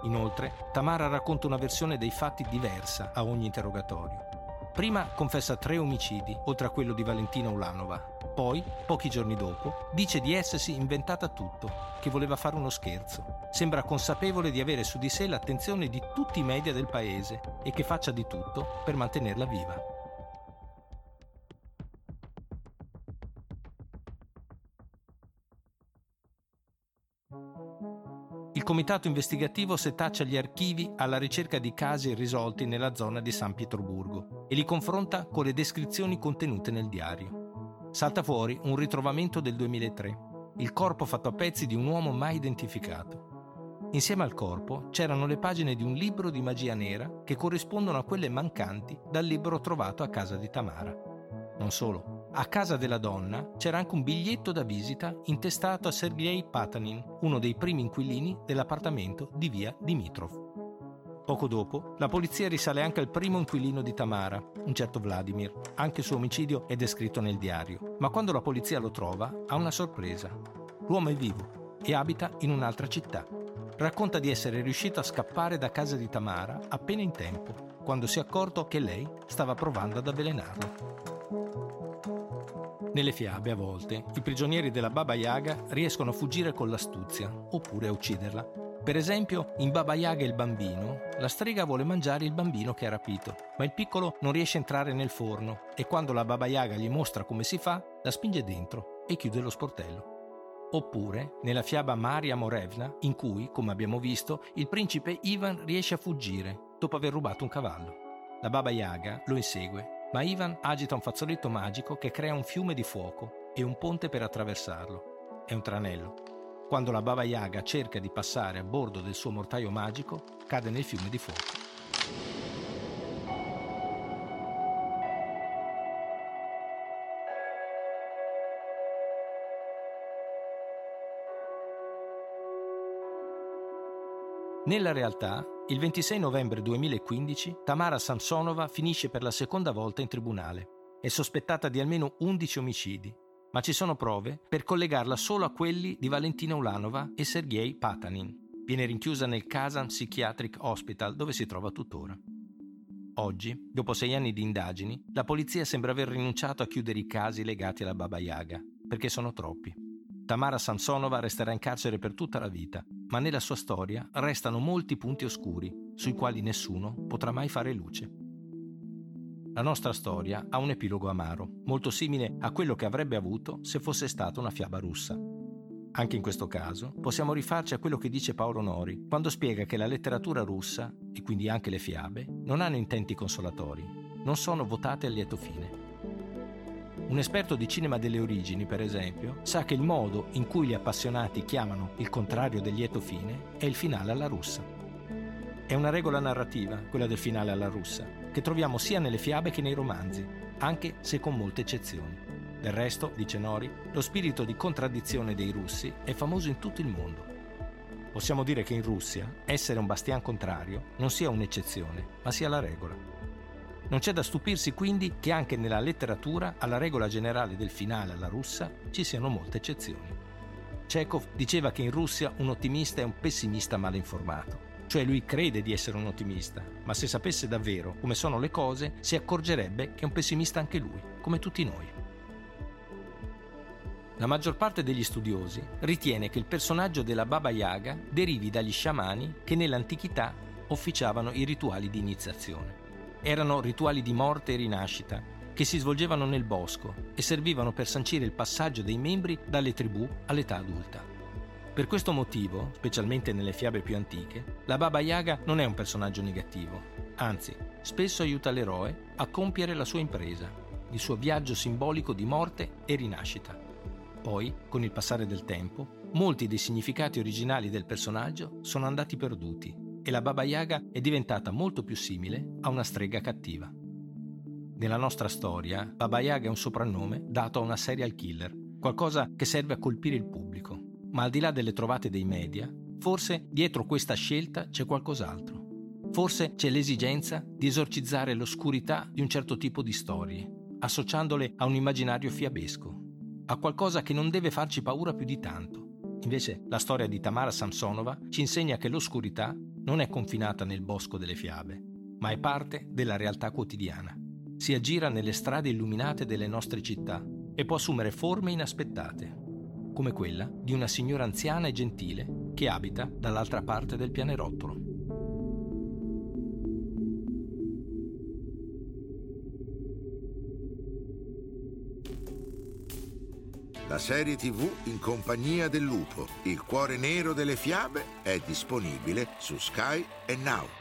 Inoltre, 0.04 0.52
Tamara 0.72 1.08
racconta 1.08 1.48
una 1.48 1.56
versione 1.56 1.98
dei 1.98 2.12
fatti 2.12 2.46
diversa 2.48 3.10
a 3.12 3.24
ogni 3.24 3.46
interrogatorio. 3.46 4.26
Prima 4.72 5.08
confessa 5.12 5.56
tre 5.56 5.76
omicidi, 5.76 6.38
oltre 6.44 6.68
a 6.68 6.70
quello 6.70 6.92
di 6.92 7.02
Valentina 7.02 7.50
Ulanova. 7.50 8.16
Poi, 8.38 8.62
pochi 8.86 9.10
giorni 9.10 9.34
dopo, 9.34 9.88
dice 9.92 10.20
di 10.20 10.32
essersi 10.32 10.72
inventata 10.72 11.26
tutto, 11.26 11.68
che 12.00 12.08
voleva 12.08 12.36
fare 12.36 12.54
uno 12.54 12.70
scherzo. 12.70 13.48
Sembra 13.50 13.82
consapevole 13.82 14.52
di 14.52 14.60
avere 14.60 14.84
su 14.84 14.96
di 14.98 15.08
sé 15.08 15.26
l'attenzione 15.26 15.88
di 15.88 16.00
tutti 16.14 16.38
i 16.38 16.44
media 16.44 16.72
del 16.72 16.86
paese 16.86 17.40
e 17.64 17.72
che 17.72 17.82
faccia 17.82 18.12
di 18.12 18.24
tutto 18.28 18.80
per 18.84 18.94
mantenerla 18.94 19.44
viva. 19.44 19.82
Il 28.52 28.62
comitato 28.62 29.08
investigativo 29.08 29.76
setaccia 29.76 30.22
gli 30.22 30.36
archivi 30.36 30.88
alla 30.94 31.18
ricerca 31.18 31.58
di 31.58 31.74
casi 31.74 32.10
irrisolti 32.10 32.66
nella 32.66 32.94
zona 32.94 33.18
di 33.18 33.32
San 33.32 33.54
Pietroburgo 33.54 34.46
e 34.48 34.54
li 34.54 34.64
confronta 34.64 35.24
con 35.24 35.44
le 35.44 35.52
descrizioni 35.52 36.20
contenute 36.20 36.70
nel 36.70 36.88
diario. 36.88 37.37
Salta 37.98 38.22
fuori 38.22 38.56
un 38.62 38.76
ritrovamento 38.76 39.40
del 39.40 39.56
2003, 39.56 40.18
il 40.58 40.72
corpo 40.72 41.04
fatto 41.04 41.30
a 41.30 41.32
pezzi 41.32 41.66
di 41.66 41.74
un 41.74 41.84
uomo 41.84 42.12
mai 42.12 42.36
identificato. 42.36 43.88
Insieme 43.90 44.22
al 44.22 44.34
corpo 44.34 44.88
c'erano 44.90 45.26
le 45.26 45.36
pagine 45.36 45.74
di 45.74 45.82
un 45.82 45.94
libro 45.94 46.30
di 46.30 46.40
magia 46.40 46.76
nera 46.76 47.22
che 47.24 47.34
corrispondono 47.34 47.98
a 47.98 48.04
quelle 48.04 48.28
mancanti 48.28 48.96
dal 49.10 49.24
libro 49.24 49.58
trovato 49.58 50.04
a 50.04 50.08
casa 50.10 50.36
di 50.36 50.48
Tamara. 50.48 50.96
Non 51.58 51.72
solo, 51.72 52.28
a 52.34 52.44
casa 52.44 52.76
della 52.76 52.98
donna 52.98 53.50
c'era 53.56 53.78
anche 53.78 53.96
un 53.96 54.04
biglietto 54.04 54.52
da 54.52 54.62
visita 54.62 55.12
intestato 55.24 55.88
a 55.88 55.90
Sergei 55.90 56.46
Patanin, 56.48 57.02
uno 57.22 57.40
dei 57.40 57.56
primi 57.56 57.80
inquilini 57.80 58.38
dell'appartamento 58.46 59.32
di 59.34 59.48
via 59.48 59.76
Dimitrov. 59.76 60.47
Poco 61.28 61.46
dopo, 61.46 61.94
la 61.98 62.08
polizia 62.08 62.48
risale 62.48 62.80
anche 62.80 63.00
al 63.00 63.10
primo 63.10 63.36
inquilino 63.36 63.82
di 63.82 63.92
Tamara, 63.92 64.42
un 64.64 64.74
certo 64.74 64.98
Vladimir. 64.98 65.52
Anche 65.74 66.00
il 66.00 66.06
suo 66.06 66.16
omicidio 66.16 66.66
è 66.66 66.74
descritto 66.74 67.20
nel 67.20 67.36
diario. 67.36 67.96
Ma 67.98 68.08
quando 68.08 68.32
la 68.32 68.40
polizia 68.40 68.78
lo 68.78 68.90
trova, 68.90 69.42
ha 69.46 69.54
una 69.54 69.70
sorpresa. 69.70 70.30
L'uomo 70.86 71.10
è 71.10 71.14
vivo 71.14 71.76
e 71.82 71.92
abita 71.92 72.30
in 72.38 72.50
un'altra 72.50 72.86
città. 72.86 73.26
Racconta 73.76 74.18
di 74.18 74.30
essere 74.30 74.62
riuscito 74.62 75.00
a 75.00 75.02
scappare 75.02 75.58
da 75.58 75.70
casa 75.70 75.96
di 75.96 76.08
Tamara 76.08 76.60
appena 76.66 77.02
in 77.02 77.10
tempo, 77.10 77.76
quando 77.84 78.06
si 78.06 78.18
è 78.18 78.22
accorto 78.22 78.66
che 78.66 78.78
lei 78.78 79.06
stava 79.26 79.54
provando 79.54 79.98
ad 79.98 80.08
avvelenarlo. 80.08 80.96
Nelle 82.94 83.12
fiabe, 83.12 83.50
a 83.50 83.54
volte, 83.54 84.02
i 84.14 84.22
prigionieri 84.22 84.70
della 84.70 84.88
Baba 84.88 85.12
Yaga 85.12 85.64
riescono 85.68 86.08
a 86.08 86.14
fuggire 86.14 86.54
con 86.54 86.70
l'astuzia, 86.70 87.30
oppure 87.50 87.88
a 87.88 87.92
ucciderla, 87.92 88.67
per 88.88 88.96
esempio, 88.96 89.52
in 89.58 89.70
Baba 89.70 89.92
Yaga 89.92 90.24
il 90.24 90.32
bambino, 90.32 91.00
la 91.18 91.28
strega 91.28 91.66
vuole 91.66 91.84
mangiare 91.84 92.24
il 92.24 92.32
bambino 92.32 92.72
che 92.72 92.86
ha 92.86 92.88
rapito, 92.88 93.36
ma 93.58 93.64
il 93.64 93.74
piccolo 93.74 94.16
non 94.22 94.32
riesce 94.32 94.56
a 94.56 94.60
entrare 94.60 94.94
nel 94.94 95.10
forno 95.10 95.60
e 95.76 95.84
quando 95.84 96.14
la 96.14 96.24
Baba 96.24 96.46
Yaga 96.46 96.74
gli 96.74 96.88
mostra 96.88 97.24
come 97.24 97.44
si 97.44 97.58
fa, 97.58 97.84
la 98.02 98.10
spinge 98.10 98.42
dentro 98.44 99.04
e 99.06 99.16
chiude 99.16 99.40
lo 99.40 99.50
sportello. 99.50 100.68
Oppure 100.70 101.32
nella 101.42 101.60
fiaba 101.60 101.96
Maria 101.96 102.34
Morevna, 102.34 102.90
in 103.00 103.14
cui, 103.14 103.50
come 103.52 103.72
abbiamo 103.72 103.98
visto, 103.98 104.42
il 104.54 104.68
principe 104.68 105.18
Ivan 105.20 105.66
riesce 105.66 105.92
a 105.92 105.98
fuggire 105.98 106.58
dopo 106.78 106.96
aver 106.96 107.12
rubato 107.12 107.44
un 107.44 107.50
cavallo. 107.50 107.94
La 108.40 108.48
Baba 108.48 108.70
Yaga 108.70 109.22
lo 109.26 109.36
insegue 109.36 109.96
ma 110.14 110.22
Ivan 110.22 110.56
agita 110.62 110.94
un 110.94 111.02
fazzoletto 111.02 111.50
magico 111.50 111.96
che 111.96 112.10
crea 112.10 112.32
un 112.32 112.42
fiume 112.42 112.72
di 112.72 112.84
fuoco 112.84 113.50
e 113.54 113.62
un 113.62 113.76
ponte 113.76 114.08
per 114.08 114.22
attraversarlo. 114.22 115.44
È 115.44 115.52
un 115.52 115.60
tranello. 115.60 116.27
Quando 116.68 116.92
la 116.92 117.00
Baba 117.00 117.22
Yaga 117.22 117.62
cerca 117.62 117.98
di 117.98 118.10
passare 118.10 118.58
a 118.58 118.62
bordo 118.62 119.00
del 119.00 119.14
suo 119.14 119.30
mortaio 119.30 119.70
magico, 119.70 120.22
cade 120.46 120.68
nel 120.68 120.84
fiume 120.84 121.08
di 121.08 121.16
fuoco. 121.16 121.40
Nella 134.66 134.92
realtà, 134.92 135.42
il 135.68 135.78
26 135.78 136.18
novembre 136.18 136.60
2015, 136.60 137.60
Tamara 137.64 137.98
Samsonova 137.98 138.68
finisce 138.68 139.08
per 139.08 139.22
la 139.22 139.30
seconda 139.30 139.72
volta 139.72 140.02
in 140.02 140.08
tribunale. 140.08 140.68
È 141.00 141.08
sospettata 141.08 141.70
di 141.70 141.80
almeno 141.80 142.16
11 142.18 142.58
omicidi, 142.58 143.14
ma 143.52 143.60
ci 143.60 143.72
sono 143.72 143.96
prove 143.96 144.38
per 144.48 144.64
collegarla 144.64 145.16
solo 145.16 145.44
a 145.44 145.50
quelli 145.50 145.96
di 145.98 146.08
Valentina 146.08 146.54
Ulanova 146.54 147.10
e 147.14 147.24
Sergei 147.24 147.74
Patanin. 147.74 148.46
Viene 148.64 148.84
rinchiusa 148.84 149.26
nel 149.26 149.46
Kazan 149.46 149.86
Psychiatric 149.86 150.56
Hospital 150.60 151.16
dove 151.16 151.32
si 151.32 151.46
trova 151.46 151.70
tuttora. 151.70 152.16
Oggi, 153.14 153.58
dopo 153.72 153.94
sei 153.94 154.14
anni 154.14 154.32
di 154.32 154.42
indagini, 154.42 155.02
la 155.12 155.24
polizia 155.24 155.64
sembra 155.64 155.90
aver 155.90 156.08
rinunciato 156.08 156.62
a 156.62 156.66
chiudere 156.66 156.98
i 156.98 157.06
casi 157.06 157.42
legati 157.44 157.82
alla 157.82 157.94
Baba 157.94 158.18
Yaga, 158.18 158.60
perché 158.86 159.08
sono 159.08 159.32
troppi. 159.32 159.74
Tamara 160.24 160.58
Samsonova 160.58 161.18
resterà 161.18 161.52
in 161.52 161.58
carcere 161.58 161.98
per 161.98 162.14
tutta 162.14 162.38
la 162.38 162.48
vita, 162.48 162.84
ma 163.08 163.18
nella 163.18 163.40
sua 163.40 163.56
storia 163.56 164.06
restano 164.12 164.58
molti 164.58 164.98
punti 164.98 165.24
oscuri, 165.24 165.72
sui 165.94 166.12
quali 166.12 166.42
nessuno 166.42 166.94
potrà 167.08 167.32
mai 167.32 167.48
fare 167.48 167.72
luce. 167.72 168.27
La 169.58 169.64
nostra 169.64 169.92
storia 169.92 170.46
ha 170.50 170.58
un 170.58 170.70
epilogo 170.70 171.08
amaro, 171.08 171.48
molto 171.64 171.90
simile 171.90 172.36
a 172.38 172.52
quello 172.52 172.76
che 172.76 172.84
avrebbe 172.84 173.16
avuto 173.16 173.58
se 173.62 173.80
fosse 173.80 174.06
stata 174.06 174.38
una 174.38 174.52
fiaba 174.52 174.78
russa. 174.78 175.18
Anche 175.90 176.14
in 176.14 176.22
questo 176.22 176.46
caso 176.46 176.94
possiamo 177.00 177.32
rifarci 177.32 177.74
a 177.74 177.78
quello 177.78 177.98
che 177.98 178.08
dice 178.08 178.36
Paolo 178.36 178.60
Nori 178.60 179.06
quando 179.08 179.28
spiega 179.28 179.64
che 179.64 179.76
la 179.76 179.88
letteratura 179.88 180.42
russa, 180.42 180.94
e 181.12 181.22
quindi 181.22 181.48
anche 181.48 181.70
le 181.70 181.80
fiabe, 181.80 182.24
non 182.44 182.60
hanno 182.60 182.76
intenti 182.76 183.16
consolatori, 183.16 183.84
non 184.22 184.36
sono 184.36 184.64
votate 184.64 185.08
a 185.08 185.10
lieto 185.10 185.36
fine. 185.36 185.70
Un 187.08 187.18
esperto 187.18 187.56
di 187.56 187.66
cinema 187.66 187.98
delle 187.98 188.20
origini, 188.20 188.64
per 188.64 188.80
esempio, 188.80 189.38
sa 189.42 189.64
che 189.64 189.74
il 189.74 189.82
modo 189.82 190.28
in 190.34 190.46
cui 190.46 190.68
gli 190.68 190.74
appassionati 190.74 191.44
chiamano 191.44 191.94
il 191.96 192.10
contrario 192.10 192.60
del 192.60 192.74
lieto 192.74 193.00
fine 193.00 193.56
è 193.58 193.64
il 193.64 193.74
finale 193.74 194.12
alla 194.12 194.28
russa. 194.28 194.62
È 195.66 195.74
una 195.74 195.90
regola 195.90 196.20
narrativa, 196.20 196.76
quella 196.76 197.08
del 197.08 197.18
finale 197.18 197.50
alla 197.50 197.66
russa, 197.66 198.17
che 198.30 198.42
troviamo 198.42 198.78
sia 198.78 198.98
nelle 199.00 199.18
fiabe 199.18 199.50
che 199.50 199.60
nei 199.60 199.74
romanzi, 199.74 200.26
anche 200.58 200.94
se 201.00 201.20
con 201.20 201.36
molte 201.36 201.60
eccezioni. 201.60 202.16
Del 202.60 202.72
resto, 202.72 203.12
dice 203.14 203.38
Nori, 203.38 203.70
lo 203.92 204.00
spirito 204.00 204.44
di 204.44 204.56
contraddizione 204.56 205.34
dei 205.34 205.50
russi 205.50 205.92
è 206.02 206.12
famoso 206.12 206.48
in 206.48 206.58
tutto 206.58 206.80
il 206.80 206.88
mondo. 206.88 207.24
Possiamo 208.10 208.42
dire 208.42 208.62
che 208.62 208.74
in 208.74 208.82
Russia 208.82 209.32
essere 209.44 209.78
un 209.78 209.86
bastian 209.86 210.22
contrario 210.22 210.86
non 210.96 211.10
sia 211.10 211.30
un'eccezione, 211.30 212.06
ma 212.22 212.32
sia 212.32 212.48
la 212.48 212.58
regola. 212.58 212.96
Non 213.88 214.00
c'è 214.00 214.12
da 214.12 214.22
stupirsi 214.22 214.72
quindi 214.72 215.14
che 215.20 215.32
anche 215.32 215.56
nella 215.56 215.80
letteratura 215.80 216.56
alla 216.58 216.78
regola 216.78 217.08
generale 217.08 217.56
del 217.56 217.70
finale 217.70 218.12
alla 218.12 218.28
russa 218.28 218.70
ci 218.90 219.04
siano 219.04 219.28
molte 219.28 219.58
eccezioni. 219.58 220.16
Chekhov 220.86 221.28
diceva 221.34 221.70
che 221.70 221.82
in 221.82 221.90
Russia 221.90 222.32
un 222.38 222.48
ottimista 222.48 223.00
è 223.00 223.04
un 223.04 223.14
pessimista 223.18 223.76
male 223.76 223.98
informato. 223.98 224.67
Cioè 224.88 225.04
lui 225.04 225.22
crede 225.22 225.60
di 225.60 225.72
essere 225.72 225.98
un 225.98 226.06
ottimista, 226.06 226.64
ma 226.84 226.94
se 226.94 227.06
sapesse 227.06 227.46
davvero 227.46 227.96
come 228.00 228.14
sono 228.14 228.38
le 228.38 228.50
cose 228.50 228.94
si 229.00 229.16
accorgerebbe 229.16 229.92
che 229.92 230.00
è 230.00 230.04
un 230.06 230.12
pessimista 230.12 230.60
anche 230.60 230.78
lui, 230.78 230.98
come 231.20 231.38
tutti 231.38 231.62
noi. 231.62 231.86
La 234.16 234.26
maggior 234.26 234.56
parte 234.56 234.82
degli 234.82 235.04
studiosi 235.04 235.62
ritiene 235.80 236.30
che 236.30 236.38
il 236.38 236.46
personaggio 236.46 237.02
della 237.02 237.26
Baba 237.26 237.50
Yaga 237.50 237.98
derivi 238.08 238.48
dagli 238.48 238.72
sciamani 238.72 239.34
che 239.44 239.54
nell'antichità 239.54 240.34
officiavano 240.68 241.32
i 241.32 241.44
rituali 241.44 241.90
di 241.90 241.98
iniziazione. 241.98 242.86
Erano 243.20 243.60
rituali 243.60 244.00
di 244.00 244.14
morte 244.14 244.54
e 244.54 244.56
rinascita 244.56 245.22
che 245.52 245.64
si 245.64 245.76
svolgevano 245.78 246.24
nel 246.24 246.44
bosco 246.44 246.94
e 247.14 247.20
servivano 247.20 247.72
per 247.72 247.86
sancire 247.86 248.24
il 248.24 248.32
passaggio 248.32 248.80
dei 248.80 248.96
membri 248.96 249.38
dalle 249.44 249.74
tribù 249.74 250.08
all'età 250.24 250.56
adulta. 250.56 251.17
Per 251.78 251.86
questo 251.86 252.10
motivo, 252.10 252.72
specialmente 252.74 253.32
nelle 253.32 253.52
fiabe 253.52 253.82
più 253.82 253.94
antiche, 253.94 254.62
la 254.64 254.76
Baba 254.76 254.98
Yaga 254.98 255.42
non 255.44 255.60
è 255.60 255.64
un 255.64 255.74
personaggio 255.74 256.22
negativo, 256.22 256.82
anzi, 257.14 257.54
spesso 257.82 258.22
aiuta 258.24 258.50
l'eroe 258.50 259.12
a 259.14 259.28
compiere 259.28 259.74
la 259.74 259.84
sua 259.84 260.00
impresa, 260.00 260.52
il 260.90 260.98
suo 260.98 261.14
viaggio 261.14 261.54
simbolico 261.54 262.12
di 262.14 262.24
morte 262.24 262.78
e 262.84 262.96
rinascita. 262.96 263.56
Poi, 264.20 264.52
con 264.68 264.82
il 264.82 264.90
passare 264.90 265.24
del 265.24 265.44
tempo, 265.44 266.08
molti 266.14 266.48
dei 266.48 266.58
significati 266.58 267.20
originali 267.20 267.70
del 267.70 267.86
personaggio 267.86 268.58
sono 268.62 268.86
andati 268.86 269.16
perduti 269.16 269.72
e 270.02 270.10
la 270.10 270.20
Baba 270.20 270.42
Yaga 270.42 270.82
è 270.90 271.00
diventata 271.00 271.52
molto 271.52 271.84
più 271.84 271.94
simile 271.94 272.56
a 272.62 272.70
una 272.70 272.82
strega 272.82 273.20
cattiva. 273.20 273.72
Nella 273.72 274.96
nostra 274.96 275.28
storia, 275.28 275.84
Baba 275.84 276.18
Yaga 276.18 276.46
è 276.46 276.50
un 276.50 276.56
soprannome 276.56 277.22
dato 277.28 277.60
a 277.60 277.62
una 277.62 277.76
serial 277.76 278.16
killer, 278.16 278.52
qualcosa 278.80 279.30
che 279.36 279.44
serve 279.44 279.74
a 279.74 279.78
colpire 279.78 280.16
il 280.16 280.26
pubblico. 280.26 280.87
Ma 281.12 281.22
al 281.22 281.30
di 281.30 281.40
là 281.40 281.50
delle 281.50 281.72
trovate 281.72 282.10
dei 282.10 282.24
media, 282.24 282.72
forse 282.98 283.46
dietro 283.50 283.84
questa 283.84 284.14
scelta 284.14 284.68
c'è 284.68 284.84
qualcos'altro. 284.84 285.66
Forse 286.12 286.54
c'è 286.54 286.70
l'esigenza 286.70 287.44
di 287.46 287.66
esorcizzare 287.66 288.34
l'oscurità 288.34 289.08
di 289.12 289.20
un 289.20 289.28
certo 289.28 289.56
tipo 289.56 289.82
di 289.82 289.92
storie, 289.92 290.50
associandole 290.80 291.52
a 291.56 291.64
un 291.64 291.74
immaginario 291.74 292.30
fiabesco, 292.30 293.00
a 293.46 293.56
qualcosa 293.56 294.02
che 294.02 294.12
non 294.12 294.30
deve 294.30 294.50
farci 294.50 294.82
paura 294.82 295.14
più 295.14 295.26
di 295.26 295.38
tanto. 295.38 295.86
Invece 296.22 296.62
la 296.68 296.78
storia 296.78 297.06
di 297.06 297.20
Tamara 297.20 297.50
Samsonova 297.50 298.18
ci 298.28 298.40
insegna 298.40 298.76
che 298.76 298.88
l'oscurità 298.88 299.56
non 299.84 300.00
è 300.00 300.08
confinata 300.08 300.64
nel 300.64 300.82
bosco 300.82 301.16
delle 301.16 301.34
fiabe, 301.34 301.82
ma 302.18 302.30
è 302.30 302.38
parte 302.38 302.86
della 302.90 303.16
realtà 303.16 303.50
quotidiana. 303.50 304.16
Si 304.56 304.74
aggira 304.74 305.08
nelle 305.08 305.32
strade 305.32 305.68
illuminate 305.68 306.24
delle 306.24 306.48
nostre 306.48 306.82
città 306.82 307.24
e 307.54 307.64
può 307.64 307.76
assumere 307.76 308.10
forme 308.10 308.52
inaspettate, 308.52 309.37
come 309.98 310.12
quella 310.12 310.48
di 310.48 310.72
una 310.72 310.86
signora 310.86 311.24
anziana 311.24 311.66
e 311.66 311.72
gentile 311.72 312.52
che 312.54 312.68
abita 312.68 313.10
dall'altra 313.12 313.62
parte 313.62 313.96
del 313.96 314.12
pianerottolo. 314.12 314.76
La 323.88 323.98
serie 323.98 324.36
TV 324.36 324.70
in 324.84 325.00
compagnia 325.00 325.66
del 325.66 325.82
lupo, 325.82 326.28
il 326.44 326.62
cuore 326.62 326.96
nero 326.96 327.32
delle 327.32 327.56
fiabe, 327.56 328.04
è 328.22 328.40
disponibile 328.46 329.30
su 329.38 329.58
Sky 329.58 330.04
e 330.26 330.36
Now. 330.36 330.77